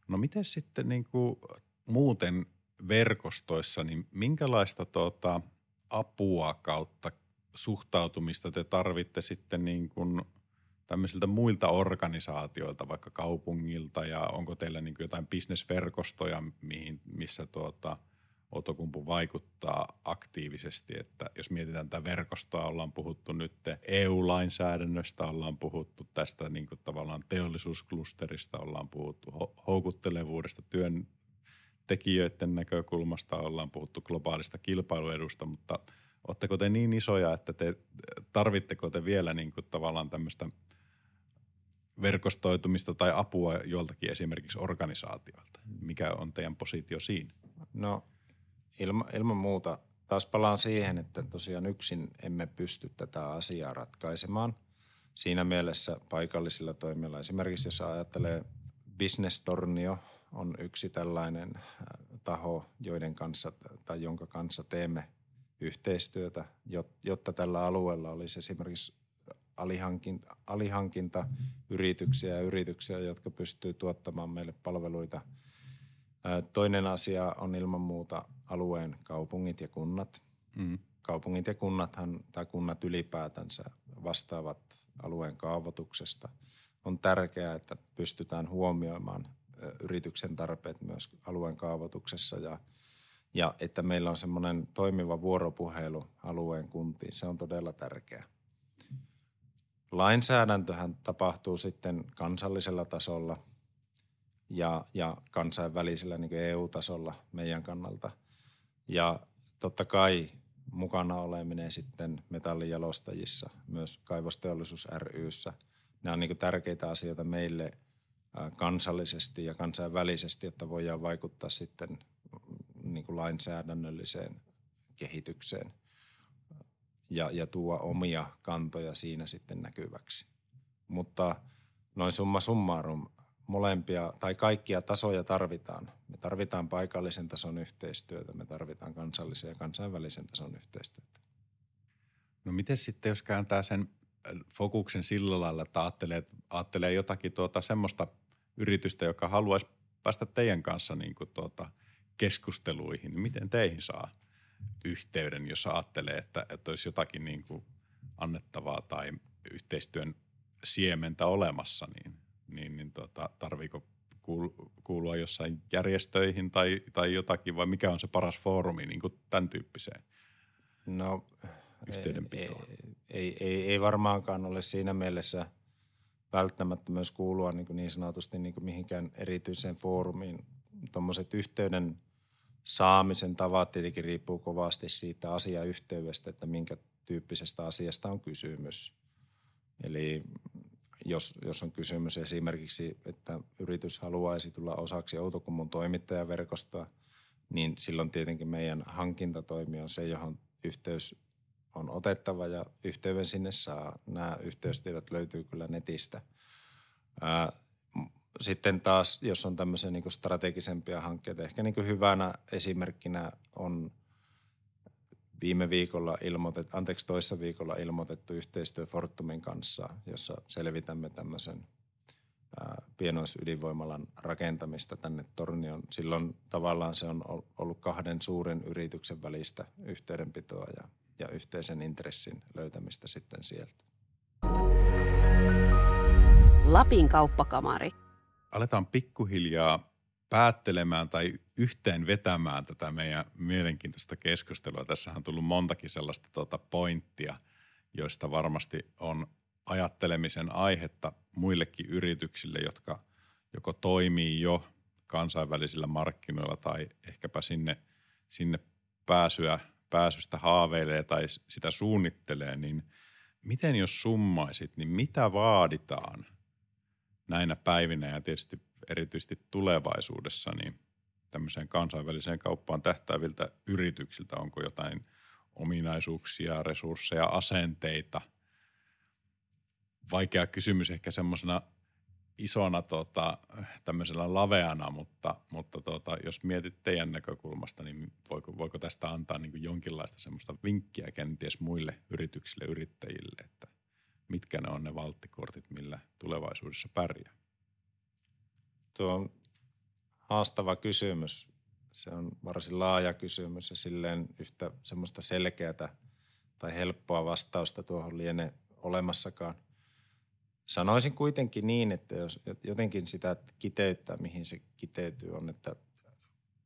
No 0.08 0.18
miten 0.18 0.44
sitten 0.44 0.88
niin 0.88 1.04
kuin 1.04 1.36
muuten 1.86 2.46
verkostoissa, 2.88 3.84
niin 3.84 4.06
minkälaista 4.10 4.86
tuota 4.86 5.40
apua 5.90 6.54
kautta 6.54 7.10
suhtautumista 7.54 8.50
te 8.50 8.64
tarvitte 8.64 9.20
sitten 9.20 9.64
niin 9.64 9.88
kuin 9.88 10.22
tämmöisiltä 10.86 11.26
muilta 11.26 11.68
organisaatioilta, 11.68 12.88
vaikka 12.88 13.10
kaupungilta 13.10 14.04
ja 14.04 14.20
onko 14.20 14.54
teillä 14.54 14.80
niin 14.80 14.94
kuin 14.94 15.04
jotain 15.04 15.26
bisnesverkostoja, 15.26 16.42
mihin, 16.60 17.00
missä 17.04 17.46
tuota– 17.46 17.96
Outokumpu 18.52 19.06
vaikuttaa 19.06 19.88
aktiivisesti, 20.04 20.94
että 21.00 21.30
jos 21.36 21.50
mietitään 21.50 21.88
tätä 21.88 22.04
verkostoa, 22.04 22.66
ollaan 22.66 22.92
puhuttu 22.92 23.32
nyt 23.32 23.52
EU-lainsäädännöstä, 23.88 25.24
ollaan 25.24 25.58
puhuttu 25.58 26.08
tästä 26.14 26.48
niin 26.48 26.66
kuin 26.66 26.80
tavallaan 26.84 27.24
teollisuusklusterista, 27.28 28.58
ollaan 28.58 28.88
puhuttu 28.88 29.30
houkuttelevuudesta, 29.66 30.62
työn 30.62 31.08
tekijöiden 31.86 32.54
näkökulmasta, 32.54 33.36
ollaan 33.36 33.70
puhuttu 33.70 34.00
globaalista 34.00 34.58
kilpailuedusta, 34.58 35.44
mutta 35.44 35.78
Oletteko 36.28 36.56
te 36.56 36.68
niin 36.68 36.92
isoja, 36.92 37.32
että 37.32 37.52
te 37.52 37.74
tarvitteko 38.32 38.90
te 38.90 39.04
vielä 39.04 39.34
niin 39.34 39.52
kuin 39.52 39.66
tavallaan 39.70 40.10
tämmöistä 40.10 40.48
verkostoitumista 42.02 42.94
tai 42.94 43.12
apua 43.14 43.54
joltakin 43.54 44.10
esimerkiksi 44.10 44.58
organisaatioilta? 44.58 45.60
Mikä 45.80 46.12
on 46.12 46.32
teidän 46.32 46.56
positio 46.56 47.00
siinä? 47.00 47.30
No 47.72 48.04
ilma, 48.78 49.04
ilman 49.14 49.36
muuta 49.36 49.78
taas 50.06 50.26
palaan 50.26 50.58
siihen, 50.58 50.98
että 50.98 51.22
tosiaan 51.22 51.66
yksin 51.66 52.10
emme 52.22 52.46
pysty 52.46 52.90
tätä 52.96 53.28
asiaa 53.28 53.74
ratkaisemaan. 53.74 54.56
Siinä 55.14 55.44
mielessä 55.44 55.96
paikallisilla 56.08 56.74
toimilla, 56.74 57.18
esimerkiksi 57.18 57.68
jos 57.68 57.80
ajattelee 57.80 58.44
Business 58.98 59.40
Tornio 59.40 59.98
on 60.32 60.54
yksi 60.58 60.88
tällainen 60.88 61.56
äh, 61.56 61.62
taho, 62.24 62.64
joiden 62.80 63.14
kanssa 63.14 63.52
tai 63.84 64.02
jonka 64.02 64.26
kanssa 64.26 64.64
teemme 64.64 65.08
yhteistyötä, 65.60 66.44
jotta 67.02 67.32
tällä 67.32 67.66
alueella 67.66 68.10
olisi 68.10 68.38
esimerkiksi 68.38 68.94
alihankinta, 69.56 70.36
alihankinta 70.46 71.28
yrityksiä 71.70 72.34
ja 72.34 72.40
yrityksiä, 72.40 72.98
jotka 72.98 73.30
pystyy 73.30 73.74
tuottamaan 73.74 74.30
meille 74.30 74.54
palveluita. 74.62 75.16
Äh, 75.16 76.42
toinen 76.52 76.86
asia 76.86 77.34
on 77.38 77.54
ilman 77.54 77.80
muuta 77.80 78.24
alueen 78.46 78.96
kaupungit 79.02 79.60
ja 79.60 79.68
kunnat. 79.68 80.22
Mm. 80.56 80.78
Kaupungit 81.02 81.46
ja 81.46 81.54
kunnathan, 81.54 82.20
tai 82.32 82.46
kunnat 82.46 82.84
ylipäätänsä 82.84 83.64
vastaavat 84.04 84.58
alueen 85.02 85.36
kaavoituksesta. 85.36 86.28
On 86.84 86.98
tärkeää, 86.98 87.54
että 87.54 87.76
pystytään 87.94 88.48
huomioimaan 88.48 89.26
yrityksen 89.80 90.36
tarpeet 90.36 90.80
myös 90.80 91.10
alueen 91.26 91.56
kaavoituksessa 91.56 92.38
ja, 92.38 92.58
ja 93.34 93.54
että 93.60 93.82
meillä 93.82 94.10
on 94.10 94.16
semmoinen 94.16 94.68
toimiva 94.74 95.20
vuoropuhelu 95.20 96.06
alueen 96.22 96.68
kuntiin. 96.68 97.12
Se 97.12 97.26
on 97.26 97.38
todella 97.38 97.72
tärkeää. 97.72 98.24
Lainsäädäntöhän 99.92 100.96
tapahtuu 101.02 101.56
sitten 101.56 102.04
kansallisella 102.16 102.84
tasolla 102.84 103.38
ja, 104.50 104.84
ja 104.94 105.16
kansainvälisellä 105.30 106.18
niin 106.18 106.32
EU-tasolla 106.32 107.14
meidän 107.32 107.62
kannalta. 107.62 108.10
Ja 108.88 109.20
totta 109.60 109.84
kai 109.84 110.28
mukana 110.72 111.14
oleminen 111.14 111.72
sitten 111.72 112.22
metallijalostajissa, 112.30 113.50
myös 113.68 113.98
kaivosteollisuus 114.04 114.88
ryssä. 114.90 115.52
Nämä 116.02 116.14
on 116.14 116.20
niin 116.20 116.36
tärkeitä 116.36 116.90
asioita 116.90 117.24
meille– 117.24 117.70
kansallisesti 118.56 119.44
ja 119.44 119.54
kansainvälisesti, 119.54 120.46
että 120.46 120.68
voidaan 120.68 121.02
vaikuttaa 121.02 121.48
sitten 121.48 121.88
mm, 121.88 122.92
niin 122.92 123.06
kuin 123.06 123.16
lainsäädännölliseen 123.16 124.40
kehitykseen 124.96 125.72
ja, 127.10 127.30
ja 127.32 127.46
tuo 127.46 127.78
omia 127.82 128.26
kantoja 128.42 128.94
siinä 128.94 129.26
sitten 129.26 129.62
näkyväksi. 129.62 130.26
Mutta 130.88 131.36
noin 131.94 132.12
summa 132.12 132.40
summarum, 132.40 133.06
molempia 133.46 134.12
tai 134.20 134.34
kaikkia 134.34 134.82
tasoja 134.82 135.24
tarvitaan. 135.24 135.90
Me 136.08 136.16
tarvitaan 136.16 136.68
paikallisen 136.68 137.28
tason 137.28 137.58
yhteistyötä, 137.58 138.32
me 138.32 138.46
tarvitaan 138.46 138.94
kansallisen 138.94 139.48
ja 139.48 139.54
kansainvälisen 139.54 140.26
tason 140.26 140.54
yhteistyötä. 140.54 141.20
No 142.44 142.52
miten 142.52 142.76
sitten, 142.76 143.10
jos 143.10 143.22
kääntää 143.22 143.62
sen 143.62 143.88
fokuksen 144.48 145.04
sillä 145.04 145.40
lailla, 145.40 145.62
että 145.62 145.82
ajattelee, 145.82 146.22
ajattelee 146.50 146.92
jotakin 146.92 147.32
tuota 147.32 147.60
semmoista– 147.60 148.06
yritystä, 148.56 149.04
joka 149.04 149.28
haluaisi 149.28 149.66
päästä 150.02 150.26
teidän 150.26 150.62
kanssa 150.62 150.96
niin 150.96 151.14
kuin 151.14 151.30
tuota 151.34 151.70
keskusteluihin, 152.16 153.10
niin 153.10 153.20
miten 153.20 153.50
teihin 153.50 153.82
saa 153.82 154.10
yhteyden, 154.84 155.48
jos 155.48 155.66
ajattelee, 155.66 156.14
että, 156.18 156.46
että 156.48 156.70
olisi 156.70 156.88
jotakin 156.88 157.24
niin 157.24 157.44
kuin 157.44 157.64
annettavaa 158.18 158.80
tai 158.80 159.12
yhteistyön 159.50 160.14
siementä 160.64 161.26
olemassa, 161.26 161.86
niin, 161.94 162.16
niin, 162.48 162.76
niin 162.76 162.92
tuota, 162.92 163.30
tarviiko 163.38 163.86
kuulua 164.84 165.16
jossain 165.16 165.62
järjestöihin 165.72 166.50
tai, 166.50 166.80
tai 166.92 167.14
jotakin, 167.14 167.56
vai 167.56 167.66
mikä 167.66 167.90
on 167.90 168.00
se 168.00 168.06
paras 168.06 168.38
foorumi 168.38 168.86
niin 168.86 169.00
kuin 169.00 169.18
tämän 169.30 169.48
tyyppiseen 169.48 170.02
no, 170.86 171.26
yhteydenpitoon? 171.86 172.64
Ei, 172.68 172.76
ei, 173.10 173.36
ei, 173.40 173.70
ei 173.70 173.80
varmaankaan 173.80 174.46
ole 174.46 174.62
siinä 174.62 174.94
mielessä– 174.94 175.46
välttämättä 176.32 176.92
myös 176.92 177.10
kuulua 177.10 177.52
niin, 177.52 177.66
kuin 177.66 177.76
niin 177.76 177.90
sanotusti 177.90 178.38
niin 178.38 178.54
kuin 178.54 178.64
mihinkään 178.64 179.10
erityiseen 179.14 179.74
foorumiin. 179.74 180.44
Tuommoiset 180.92 181.34
yhteyden 181.34 181.98
saamisen 182.64 183.36
tavat 183.36 183.72
tietenkin 183.72 184.04
riippuu 184.04 184.38
kovasti 184.38 184.88
siitä 184.88 185.34
asiayhteydestä, 185.34 186.30
että 186.30 186.46
minkä 186.46 186.76
tyyppisestä 187.04 187.66
asiasta 187.66 188.10
on 188.10 188.20
kysymys. 188.20 188.94
Eli 189.84 190.22
jos, 191.04 191.34
jos 191.44 191.62
on 191.62 191.72
kysymys 191.72 192.18
esimerkiksi, 192.18 192.98
että 193.04 193.40
yritys 193.58 193.98
haluaisi 193.98 194.50
tulla 194.50 194.74
osaksi 194.74 195.18
Outokummun 195.18 195.70
toimittajaverkostoa, 195.70 196.86
niin 197.54 197.74
silloin 197.78 198.10
tietenkin 198.10 198.48
meidän 198.48 198.82
hankintatoimi 198.86 199.80
on 199.80 199.88
se, 199.88 200.08
johon 200.08 200.38
yhteys 200.64 201.16
on 201.82 201.90
otettava 201.90 202.46
ja 202.46 202.66
yhteyden 202.84 203.26
sinne 203.26 203.52
saa. 203.52 203.98
Nämä 204.06 204.36
yhteystiedot 204.40 205.10
löytyy 205.10 205.44
kyllä 205.44 205.66
netistä. 205.68 206.20
sitten 208.40 208.80
taas, 208.80 209.22
jos 209.22 209.46
on 209.46 209.56
tämmöisiä 209.56 209.90
niin 209.90 210.10
strategisempia 210.10 211.00
hankkeita, 211.00 211.42
ehkä 211.42 211.62
niin 211.62 211.74
hyvänä 211.86 212.34
esimerkkinä 212.52 213.32
on 213.56 213.90
viime 215.40 215.70
viikolla 215.70 216.18
ilmoitettu, 216.20 216.76
anteeksi 216.76 217.06
toissa 217.06 217.40
viikolla 217.40 217.74
ilmoitettu 217.74 218.34
yhteistyö 218.34 218.86
Fortumin 218.86 219.40
kanssa, 219.40 219.88
jossa 220.06 220.42
selvitämme 220.48 221.10
tämmöisen 221.10 221.66
pienoisydinvoimalan 222.96 224.06
rakentamista 224.16 224.96
tänne 224.96 225.24
Tornioon. 225.36 225.82
Silloin 225.90 226.36
tavallaan 226.48 226.94
se 226.94 227.06
on 227.06 227.22
ollut 227.58 227.80
kahden 227.80 228.22
suuren 228.22 228.62
yrityksen 228.64 229.22
välistä 229.22 229.64
yhteydenpitoa 229.84 230.66
ja 230.76 230.88
ja 231.22 231.28
yhteisen 231.28 231.82
intressin 231.82 232.42
löytämistä 232.54 233.08
sitten 233.08 233.42
sieltä. 233.42 233.74
Lapin 236.64 237.08
kauppakamari. 237.08 237.90
Aletaan 238.52 238.86
pikkuhiljaa 238.86 239.92
päättelemään 240.28 241.08
tai 241.08 241.32
yhteen 241.56 242.06
vetämään 242.06 242.66
tätä 242.66 242.92
meidän 242.92 243.24
mielenkiintoista 243.34 244.16
keskustelua. 244.16 244.84
Tässä 244.84 245.12
on 245.16 245.22
tullut 245.22 245.44
montakin 245.44 245.90
sellaista 245.90 246.28
tuota 246.32 246.58
pointtia, 246.58 247.36
joista 247.94 248.30
varmasti 248.30 248.86
on 248.98 249.26
ajattelemisen 249.66 250.54
aihetta 250.54 251.12
muillekin 251.36 251.86
yrityksille, 251.86 252.58
jotka 252.58 252.98
joko 253.54 253.72
toimii 253.72 254.40
jo 254.40 254.68
kansainvälisillä 255.06 255.86
markkinoilla 255.86 256.56
tai 256.56 256.88
ehkäpä 257.08 257.42
sinne, 257.42 257.76
sinne 258.28 258.58
pääsyä 259.06 259.58
pääsystä 259.92 260.36
haaveilee 260.36 261.02
tai 261.02 261.24
sitä 261.28 261.70
suunnittelee, 261.70 262.56
niin 262.56 262.82
miten 263.42 263.74
jos 263.74 264.02
summaisit, 264.02 264.76
niin 264.76 264.88
mitä 264.88 265.32
vaaditaan 265.32 266.26
näinä 267.28 267.56
päivinä 267.56 268.08
ja 268.08 268.20
tietysti 268.20 268.62
erityisesti 268.88 269.38
tulevaisuudessa 269.50 270.50
niin 270.62 270.80
tämmöiseen 271.30 271.68
kansainväliseen 271.68 272.38
kauppaan 272.38 272.82
tähtääviltä 272.82 273.52
yrityksiltä? 273.66 274.36
Onko 274.36 274.62
jotain 274.62 275.06
ominaisuuksia, 275.54 276.62
resursseja, 276.62 277.24
asenteita? 277.24 278.20
Vaikea 280.12 280.46
kysymys 280.46 280.90
ehkä 280.90 281.10
semmoisena 281.10 281.62
isona 282.38 282.82
tota, 282.82 283.38
tämmöisellä 283.84 284.34
laveana, 284.34 284.90
mutta, 284.90 285.34
mutta 285.50 285.80
tota, 285.80 286.16
jos 286.24 286.44
mietit 286.44 286.82
teidän 286.82 287.12
näkökulmasta, 287.12 287.82
niin 287.82 288.12
voiko, 288.30 288.58
voiko 288.58 288.78
tästä 288.78 289.10
antaa 289.10 289.38
niin 289.38 289.50
kuin 289.50 289.62
jonkinlaista 289.62 290.20
semmoista 290.20 290.54
vinkkiä 290.64 291.10
kenties 291.14 291.60
muille 291.60 291.98
yrityksille, 292.10 292.64
yrittäjille, 292.64 293.44
että 293.44 293.66
mitkä 294.28 294.60
ne 294.60 294.70
on 294.70 294.84
ne 294.84 294.94
valttikortit, 294.94 295.70
millä 295.70 295.98
tulevaisuudessa 296.18 296.88
pärjää? 296.94 297.34
Tuo 298.96 299.14
on 299.14 299.30
haastava 300.20 300.76
kysymys. 300.76 301.48
Se 301.92 302.10
on 302.10 302.30
varsin 302.44 302.78
laaja 302.78 303.14
kysymys 303.14 303.70
ja 303.70 303.76
silleen 303.76 304.28
yhtä 304.38 304.70
semmoista 304.82 305.22
selkeätä 305.22 305.88
tai 306.58 306.74
helppoa 306.74 307.24
vastausta 307.24 307.82
tuohon 307.82 308.18
liene 308.18 308.54
olemassakaan– 308.82 309.54
Sanoisin 310.72 311.12
kuitenkin 311.12 311.66
niin, 311.66 311.92
että 311.92 312.14
jos 312.14 312.40
jotenkin 312.64 313.06
sitä 313.06 313.36
kiteyttää, 313.58 314.16
mihin 314.16 314.44
se 314.44 314.60
kiteytyy, 314.76 315.30
on, 315.30 315.48
että 315.48 315.76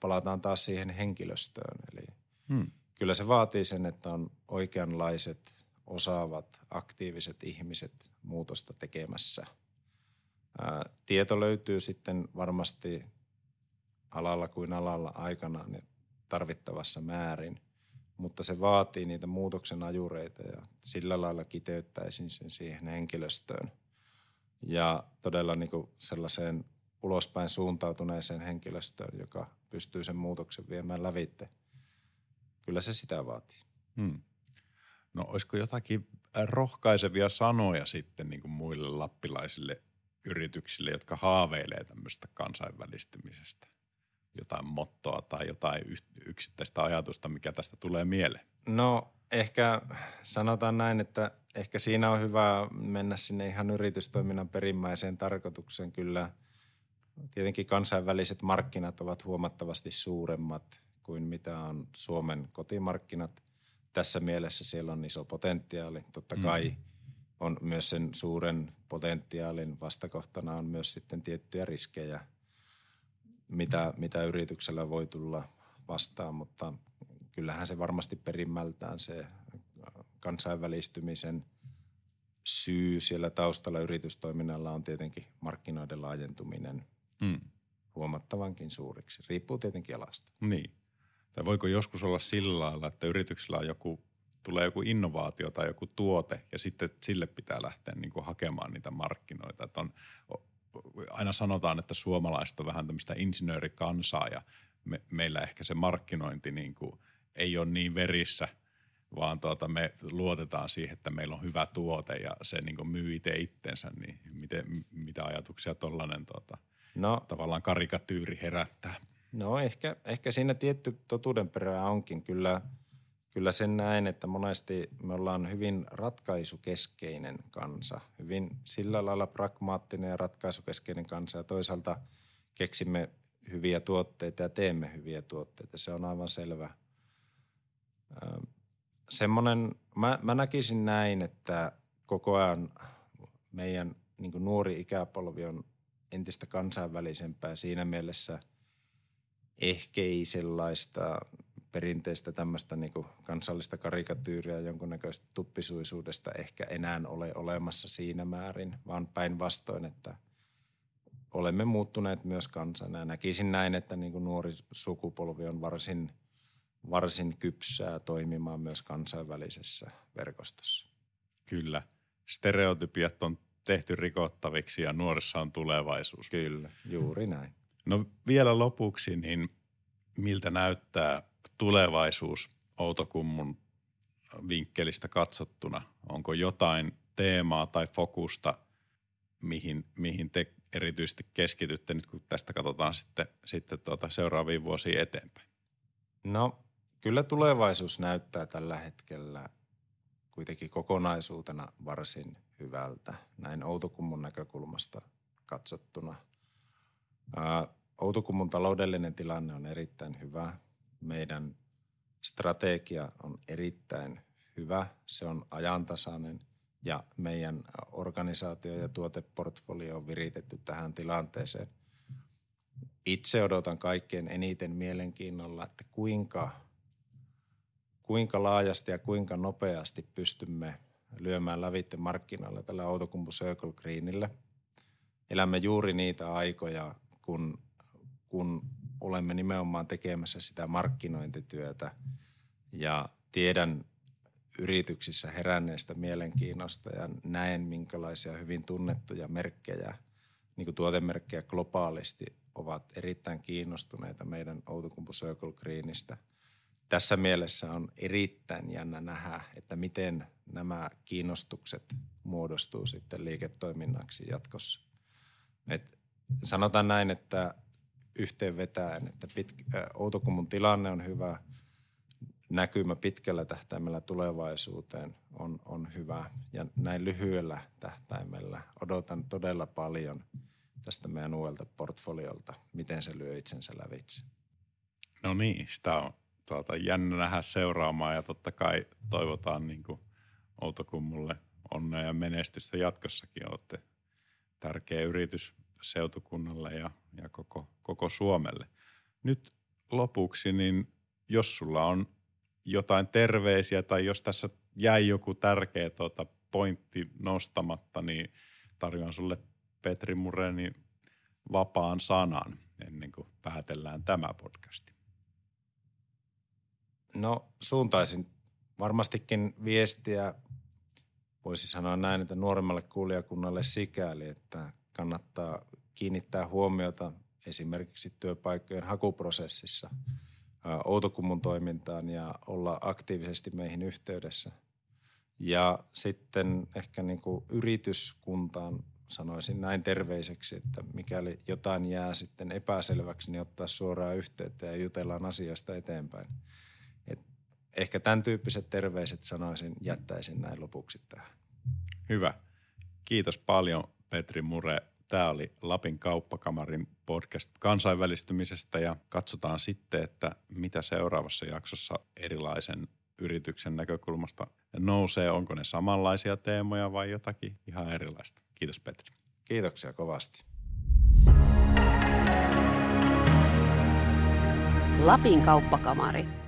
palataan 0.01 0.41
taas 0.41 0.65
siihen 0.65 0.91
henkilöstöön. 0.91 1.79
Eli 1.93 2.07
hmm. 2.49 2.71
kyllä 2.95 3.15
se 3.15 3.29
vaatii 3.29 3.65
sen, 3.65 3.87
että 3.87 4.09
on 4.09 4.31
oikeanlaiset, 4.49 5.55
osaavat, 5.87 6.61
aktiiviset 6.71 7.43
ihmiset 7.43 7.93
muutosta 8.23 8.75
tekemässä. 8.79 9.47
Ää, 10.61 10.91
tieto 11.07 11.41
löytyy 11.41 11.81
sitten 11.81 12.29
varmasti 12.37 13.05
alalla 14.11 14.49
kuin 14.49 14.73
alalla 14.73 15.13
aikana 15.15 15.65
tarvittavassa 16.29 17.01
määrin, 17.01 17.61
mutta 18.17 18.43
se 18.43 18.61
vaatii 18.61 19.05
niitä 19.05 19.27
muutoksen 19.27 19.83
ajureita 19.83 20.43
ja 20.43 20.63
sillä 20.81 21.21
lailla 21.21 21.45
kiteyttäisin 21.45 22.31
sen 22.31 22.51
siihen 22.51 22.89
henkilöstöön– 22.89 23.73
ja 24.63 25.05
todella 25.23 25.57
niin 25.57 25.71
kuin 25.71 25.89
sellaiseen 25.99 26.65
ulospäin 27.03 27.49
suuntautuneeseen 27.49 28.41
henkilöstöön, 28.41 29.19
joka 29.19 29.51
pystyy 29.71 30.05
sen 30.05 30.17
muutoksen 30.17 30.69
viemään 30.69 31.03
lävitte. 31.03 31.49
kyllä 32.65 32.81
se 32.81 32.93
sitä 32.93 33.27
vaatii. 33.27 33.59
Hmm. 33.97 34.21
No 35.15 35.25
olisiko 35.29 35.57
jotakin 35.57 36.09
rohkaisevia 36.45 37.29
sanoja 37.29 37.87
sitten 37.87 38.31
niin 38.31 38.41
kuin 38.41 38.51
muille 38.51 38.89
lappilaisille 38.89 39.83
yrityksille, 40.25 40.91
jotka 40.91 41.17
haaveilee 41.17 41.85
tämmöistä 41.85 42.29
kansainvälistymisestä? 42.35 43.67
Jotain 44.39 44.65
mottoa 44.65 45.23
tai 45.23 45.49
jotain 45.49 45.83
yksittäistä 46.27 46.83
ajatusta, 46.83 47.29
mikä 47.29 47.53
tästä 47.53 47.77
tulee 47.77 48.05
mieleen? 48.05 48.47
No 48.67 49.16
ehkä 49.31 49.83
sanotaan 50.23 50.79
näin, 50.79 51.01
että 51.01 51.31
ehkä 51.55 51.79
siinä 51.79 52.11
on 52.11 52.21
hyvä 52.21 52.69
mennä 52.71 53.17
sinne 53.17 53.47
ihan 53.47 53.71
yritystoiminnan 53.71 54.49
perimmäiseen 54.49 55.19
tarkoitukseen. 55.19 55.93
Kyllä 55.93 56.31
tietenkin 57.35 57.67
kansainväliset 57.67 58.43
markkinat 58.43 59.01
ovat 59.01 59.25
huomattavasti 59.25 59.91
suuremmat 59.91 60.81
kuin 61.03 61.23
mitä 61.23 61.59
on 61.59 61.89
Suomen 61.93 62.49
kotimarkkinat. 62.53 63.43
Tässä 63.93 64.21
mielessä 64.21 64.65
siellä 64.65 64.93
on 64.93 65.05
iso 65.05 65.25
potentiaali. 65.25 66.05
Totta 66.13 66.37
kai 66.37 66.69
mm. 66.69 66.77
on 67.41 67.57
myös 67.61 67.91
sen 67.91 68.09
suuren 68.13 68.73
potentiaalin 68.89 69.81
vastakohtana 69.81 70.55
on 70.55 70.65
myös 70.65 70.93
sitten 70.93 71.23
tiettyjä 71.23 71.65
riskejä, 71.65 72.21
mitä, 73.49 73.95
mitä 73.97 74.25
yrityksellä 74.25 74.89
voi 74.89 75.07
tulla 75.07 75.49
vastaan, 75.89 76.35
mutta 76.35 76.73
kyllähän 77.37 77.67
se 77.67 77.79
varmasti 77.79 78.17
perimmältään 78.17 78.99
se 78.99 79.27
kansainvälistymisen 80.21 81.45
syy 82.45 83.01
siellä 83.01 83.31
taustalla 83.31 83.81
yritystoiminnalla 83.81 84.71
on 84.71 84.85
tietenkin 84.85 85.25
markkinoiden 85.41 86.03
laajentuminen 86.03 86.87
mm. 87.21 87.41
huomattavankin 87.95 88.71
suuriksi. 88.71 89.23
Riippuu 89.29 89.59
tietenkin 89.59 89.97
alasta. 89.97 90.33
Niin. 90.41 90.71
Tai 91.33 91.45
voiko 91.45 91.67
joskus 91.67 92.03
olla 92.03 92.19
sillä 92.19 92.59
lailla, 92.59 92.87
että 92.87 93.07
yrityksellä 93.07 93.59
on 93.59 93.67
joku, 93.67 94.01
tulee 94.43 94.65
joku 94.65 94.83
innovaatio 94.83 95.51
tai 95.51 95.67
joku 95.67 95.87
tuote 95.87 96.45
ja 96.53 96.59
sitten 96.59 96.91
sille 97.03 97.27
pitää 97.27 97.63
lähteä 97.63 97.95
niin 97.97 98.11
kuin 98.11 98.25
hakemaan 98.25 98.73
niitä 98.73 98.91
markkinoita. 98.91 99.65
Että 99.65 99.81
on, 99.81 99.93
aina 101.11 101.33
sanotaan, 101.33 101.79
että 101.79 101.95
suomalaiset 101.95 102.61
on 102.61 102.67
vähän 102.67 102.87
tämmöistä 102.87 103.15
insinöörikansaa 103.17 104.29
ja 104.29 104.43
me, 104.85 105.03
meillä 105.11 105.41
ehkä 105.41 105.65
se 105.65 105.75
markkinointi 105.75 106.51
niin 106.51 106.75
kuin 106.75 106.99
ei 107.37 107.59
ole 107.59 107.67
niin 107.67 107.95
verissä, 107.95 108.49
vaan 109.17 109.41
tuota, 109.41 109.69
me 109.69 109.95
luotetaan 110.03 110.69
siihen, 110.69 110.93
että 110.93 111.11
meillä 111.11 111.35
on 111.35 111.43
hyvä 111.43 111.67
tuote 111.67 112.15
ja 112.15 112.31
se 112.43 112.61
niin 112.61 112.89
myy 112.89 113.15
itse 113.15 113.37
itsensä. 113.37 113.91
Niin 114.01 114.21
miten, 114.41 114.85
mitä 114.91 115.25
ajatuksia 115.25 115.75
tuollainen 115.75 116.27
tuota, 116.27 116.59
no, 116.95 117.21
tavallaan 117.29 117.63
karikatyyri 117.63 118.39
herättää? 118.43 118.95
No 119.33 119.59
ehkä, 119.59 119.97
ehkä 120.05 120.31
siinä 120.31 120.55
tietty 120.55 121.01
totuudenperä 121.09 121.83
onkin. 121.83 122.23
Kyllä, 122.23 122.61
kyllä 123.31 123.53
sen 123.53 123.77
näin, 123.77 124.07
että 124.07 124.27
monesti 124.27 124.91
me 125.03 125.15
ollaan 125.15 125.51
hyvin 125.51 125.87
ratkaisukeskeinen 125.91 127.39
kansa. 127.51 128.01
Hyvin 128.19 128.51
sillä 128.63 129.07
lailla 129.07 129.27
pragmaattinen 129.27 130.11
ja 130.11 130.17
ratkaisukeskeinen 130.17 131.07
kansa 131.07 131.39
ja 131.39 131.45
toisaalta 131.45 131.97
keksimme 132.55 133.11
hyviä 133.53 133.81
tuotteita 133.81 134.43
ja 134.43 134.49
teemme 134.49 134.93
hyviä 134.95 135.23
tuotteita. 135.23 135.79
Se 135.79 135.93
on 135.93 136.05
aivan 136.05 136.29
selvä. 136.29 136.71
Semmoinen, 139.11 139.75
mä, 139.97 140.19
mä 140.23 140.35
näkisin 140.35 140.85
näin, 140.85 141.23
että 141.23 141.73
koko 142.07 142.37
ajan 142.37 142.71
meidän 143.53 143.97
niin 144.19 144.33
nuori 144.45 144.81
ikäpolvi 144.81 145.45
on 145.45 145.65
entistä 146.13 146.47
kansainvälisempää 146.47 147.57
siinä 147.57 147.85
mielessä– 147.85 148.41
ehkä 149.59 150.01
ei 150.01 150.25
sellaista 150.25 151.21
perinteistä 151.73 152.33
tämmöistä 152.33 152.77
niin 152.77 152.93
kansallista 153.23 153.77
karikatyyriä 153.79 154.61
jonkunnäköistä 154.61 155.27
tuppisuisuudesta 155.35 156.33
ehkä 156.33 156.65
enää 156.65 157.01
ole 157.07 157.33
olemassa 157.35 157.89
siinä 157.89 158.25
määrin, 158.25 158.77
vaan 158.87 159.07
päinvastoin, 159.07 159.85
että 159.85 160.15
olemme 161.35 161.65
muuttuneet 161.65 162.25
myös 162.25 162.49
kansana. 162.49 163.05
Näkisin 163.05 163.53
näin, 163.53 163.75
että 163.75 163.97
niin 163.97 164.25
nuori 164.25 164.51
sukupolvi 164.73 165.47
on 165.47 165.61
varsin, 165.61 166.11
varsin 166.91 167.37
kypsää 167.39 167.99
toimimaan 167.99 168.61
myös 168.61 168.83
kansainvälisessä 168.83 169.91
verkostossa. 170.17 170.87
Kyllä. 171.47 171.83
Stereotypiat 172.27 173.23
on 173.23 173.39
tehty 173.65 173.97
rikottaviksi 173.97 174.83
ja 174.83 174.93
nuorissa 174.93 175.41
on 175.41 175.53
tulevaisuus. 175.53 176.29
Kyllä, 176.31 176.71
juuri 176.85 177.27
näin. 177.27 177.55
No 177.87 178.05
vielä 178.27 178.59
lopuksi, 178.59 179.17
niin 179.17 179.49
miltä 180.17 180.51
näyttää 180.51 181.23
tulevaisuus 181.59 182.51
Outokummun 182.79 183.59
vinkkelistä 184.49 185.09
katsottuna? 185.09 185.83
Onko 186.09 186.33
jotain 186.33 186.93
teemaa 187.17 187.67
tai 187.67 187.87
fokusta, 187.87 188.59
mihin, 189.43 189.85
mihin 189.99 190.31
te 190.31 190.55
erityisesti 190.73 191.27
keskitytte 191.35 191.95
nyt, 191.95 192.07
kun 192.07 192.25
tästä 192.29 192.53
katsotaan 192.53 192.95
sitten, 192.95 193.27
sitten 193.45 193.81
tuota 193.81 194.09
seuraavia 194.09 194.65
vuosia 194.65 195.03
eteenpäin? 195.03 195.49
No 196.25 196.66
kyllä 197.07 197.23
tulevaisuus 197.23 198.01
näyttää 198.01 198.47
tällä 198.47 198.77
hetkellä 198.77 199.49
kuitenkin 200.31 200.71
kokonaisuutena 200.71 201.73
varsin 201.85 202.37
hyvältä, 202.61 203.15
näin 203.39 203.65
Outokummun 203.65 204.23
näkökulmasta 204.23 205.01
katsottuna– 205.47 206.15
Outokummun 207.99 208.51
taloudellinen 208.51 209.15
tilanne 209.15 209.55
on 209.55 209.67
erittäin 209.67 210.21
hyvä. 210.21 210.53
Meidän 211.01 211.57
strategia 212.23 213.13
on 213.23 213.39
erittäin 213.49 214.21
hyvä. 214.57 214.87
Se 215.07 215.27
on 215.27 215.47
ajantasainen 215.51 216.41
ja 216.83 217.05
meidän 217.17 217.65
organisaatio 217.93 218.75
ja 218.75 218.89
tuoteportfolio 218.89 219.97
on 219.97 220.07
viritetty 220.07 220.61
tähän 220.65 220.95
tilanteeseen. 220.95 221.69
Itse 223.07 223.43
odotan 223.43 223.79
kaikkein 223.79 224.29
eniten 224.29 224.71
mielenkiinnolla, 224.71 225.65
että 225.65 225.85
kuinka, 225.91 226.66
kuinka 228.07 228.43
laajasti 228.43 228.91
ja 228.91 228.99
kuinka 228.99 229.37
nopeasti 229.37 230.07
pystymme 230.15 230.75
lyömään 231.19 231.61
lävitte 231.61 231.97
markkinoilla 231.97 232.63
tällä 232.63 232.87
Outokumpu 232.87 233.31
Circle 233.31 233.73
Greenillä. 233.73 234.31
Elämme 235.31 235.59
juuri 235.59 235.93
niitä 235.93 236.35
aikoja, 236.35 236.95
kun, 237.23 237.59
kun 238.29 238.63
olemme 239.01 239.35
nimenomaan 239.35 239.87
tekemässä 239.87 240.41
sitä 240.41 240.67
markkinointityötä 240.67 241.91
ja 242.73 243.09
tiedän 243.33 243.85
yrityksissä 244.59 245.31
heränneestä 245.31 245.95
mielenkiinnosta 245.95 246.91
ja 246.91 247.09
näen 247.25 247.61
minkälaisia 247.61 248.33
hyvin 248.33 248.63
tunnettuja 248.63 249.29
merkkejä, 249.29 249.99
niin 250.57 250.65
kuin 250.65 250.75
tuotemerkkejä 250.75 251.43
globaalisti 251.43 252.25
ovat 252.55 252.93
erittäin 252.97 253.41
kiinnostuneita 253.41 254.25
meidän 254.25 254.63
Outokumpu 254.67 255.13
Circle 255.13 255.53
Greenistä. 255.53 256.17
Tässä 256.89 257.17
mielessä 257.17 257.73
on 257.73 257.89
erittäin 257.97 258.71
jännä 258.71 259.01
nähdä, 259.01 259.41
että 259.57 259.77
miten 259.77 260.27
nämä 260.53 260.91
kiinnostukset 261.05 261.95
muodostuu 262.25 262.87
sitten 262.87 263.25
liiketoiminnaksi 263.25 264.27
jatkossa. 264.29 264.81
Et 265.69 265.99
sanotaan 266.43 266.89
näin, 266.89 267.11
että 267.11 267.55
yhteenvetäen, 268.15 269.07
että 269.09 269.27
pit, 269.35 269.55
Outokummun 269.95 270.49
tilanne 270.49 270.91
on 270.91 271.05
hyvä, 271.05 271.41
näkymä 272.49 272.97
pitkällä 272.97 273.45
tähtäimellä 273.45 274.01
tulevaisuuteen 274.01 275.15
on, 275.33 275.59
on 275.65 275.95
hyvä 275.95 276.31
ja 276.53 276.67
näin 276.77 277.05
lyhyellä 277.05 277.61
tähtäimellä 277.81 278.63
odotan 278.81 279.25
todella 279.25 279.67
paljon 279.67 280.25
tästä 280.85 281.09
meidän 281.09 281.35
uudelta 281.35 281.67
portfoliolta, 281.77 282.55
miten 282.73 283.03
se 283.03 283.19
lyö 283.19 283.39
itsensä 283.39 283.73
lävitse. 283.77 284.23
No 285.23 285.35
niin, 285.35 285.67
sitä 285.69 285.97
on 285.97 286.13
tuota, 286.49 286.77
jännä 286.77 287.17
nähdä 287.17 287.43
seuraamaan 287.43 288.15
ja 288.15 288.23
totta 288.23 288.53
kai 288.53 288.87
toivotaan 289.11 289.67
niin 289.67 289.83
kuin 289.83 290.01
Outokummulle 290.61 291.37
onnea 291.75 292.03
ja 292.03 292.13
menestystä 292.13 292.77
jatkossakin. 292.77 293.51
Olette 293.51 293.83
tärkeä 294.61 295.03
yritys 295.03 295.55
seutukunnalle 295.83 296.75
ja, 296.75 296.91
ja 297.23 297.29
koko, 297.29 297.69
koko 297.83 298.09
Suomelle. 298.09 298.67
Nyt 299.23 299.55
lopuksi, 299.93 300.53
niin 300.53 300.93
jos 301.29 301.57
sulla 301.57 301.85
on 301.85 302.07
jotain 302.65 303.07
terveisiä 303.07 303.83
tai 303.83 304.05
jos 304.05 304.23
tässä 304.23 304.49
jäi 304.77 305.09
joku 305.09 305.35
tärkeä 305.35 305.91
tuota, 305.91 306.27
pointti 306.51 307.11
nostamatta, 307.19 308.03
niin 308.03 308.33
tarjoan 308.79 309.13
sulle 309.13 309.39
Petri 309.83 310.15
Mureni 310.15 310.71
vapaan 311.53 312.01
sanan 312.01 312.59
ennen 312.87 313.13
kuin 313.13 313.29
päätellään 313.43 314.05
tämä 314.05 314.35
podcasti. 314.43 314.96
No 317.21 317.49
suuntaisin 317.61 318.31
varmastikin 318.79 319.55
viestiä, 319.65 320.35
voisi 321.45 321.69
sanoa 321.69 321.97
näin, 321.97 322.21
että 322.21 322.35
nuoremmalle 322.35 322.83
kuulijakunnalle 322.83 323.63
sikäli, 323.63 324.29
että 324.29 324.73
kannattaa 324.93 325.65
kiinnittää 325.95 326.49
huomiota 326.49 327.13
esimerkiksi 327.47 328.13
työpaikkojen 328.21 328.85
hakuprosessissa 328.85 329.91
Outokummun 330.85 331.41
toimintaan 331.41 332.09
ja 332.11 332.35
olla 332.51 332.79
aktiivisesti 332.81 333.51
meihin 333.51 333.83
yhteydessä. 333.83 334.53
Ja 335.39 335.79
sitten 335.93 336.69
ehkä 336.75 337.03
niin 337.03 337.21
kuin 337.21 337.45
yrityskuntaan 337.49 338.85
sanoisin 339.09 339.61
näin 339.61 339.83
terveiseksi, 339.83 340.57
että 340.57 340.85
mikäli 340.95 341.39
jotain 341.49 341.87
jää 341.87 342.15
sitten 342.15 342.53
epäselväksi, 342.53 343.31
niin 343.31 343.41
ottaa 343.41 343.67
suoraan 343.67 344.17
yhteyttä 344.17 344.67
ja 344.67 344.77
jutellaan 344.77 345.27
asiasta 345.27 345.77
eteenpäin. 345.77 346.27
Ehkä 347.77 348.01
tämän 348.01 348.23
tyyppiset 348.23 348.71
terveiset 348.71 349.23
sanoisin, 349.23 349.73
jättäisin 349.85 350.41
näin 350.41 350.61
lopuksi 350.61 351.01
tähän. 351.09 351.31
Hyvä. 352.09 352.35
Kiitos 353.05 353.39
paljon 353.39 353.85
Petri 354.11 354.43
Mure. 354.43 354.79
Tämä 355.09 355.29
oli 355.29 355.53
Lapin 355.63 355.99
kauppakamarin 355.99 356.89
podcast 357.07 357.51
kansainvälistymisestä 357.61 358.79
ja 358.79 358.97
katsotaan 359.09 359.59
sitten, 359.59 360.03
että 360.03 360.37
mitä 360.49 360.83
seuraavassa 360.83 361.47
jaksossa 361.47 361.95
erilaisen 362.17 362.89
yrityksen 363.19 363.77
näkökulmasta 363.77 364.47
nousee. 364.79 365.31
Onko 365.31 365.55
ne 365.55 365.65
samanlaisia 365.65 366.37
teemoja 366.37 366.93
vai 366.93 367.11
jotakin 367.11 367.59
ihan 367.67 367.93
erilaista? 367.93 368.43
Kiitos 368.55 368.81
Petri. 368.81 369.15
Kiitoksia 369.45 369.93
kovasti. 369.93 370.45
Lapin 374.99 375.43
kauppakamari. 375.43 376.46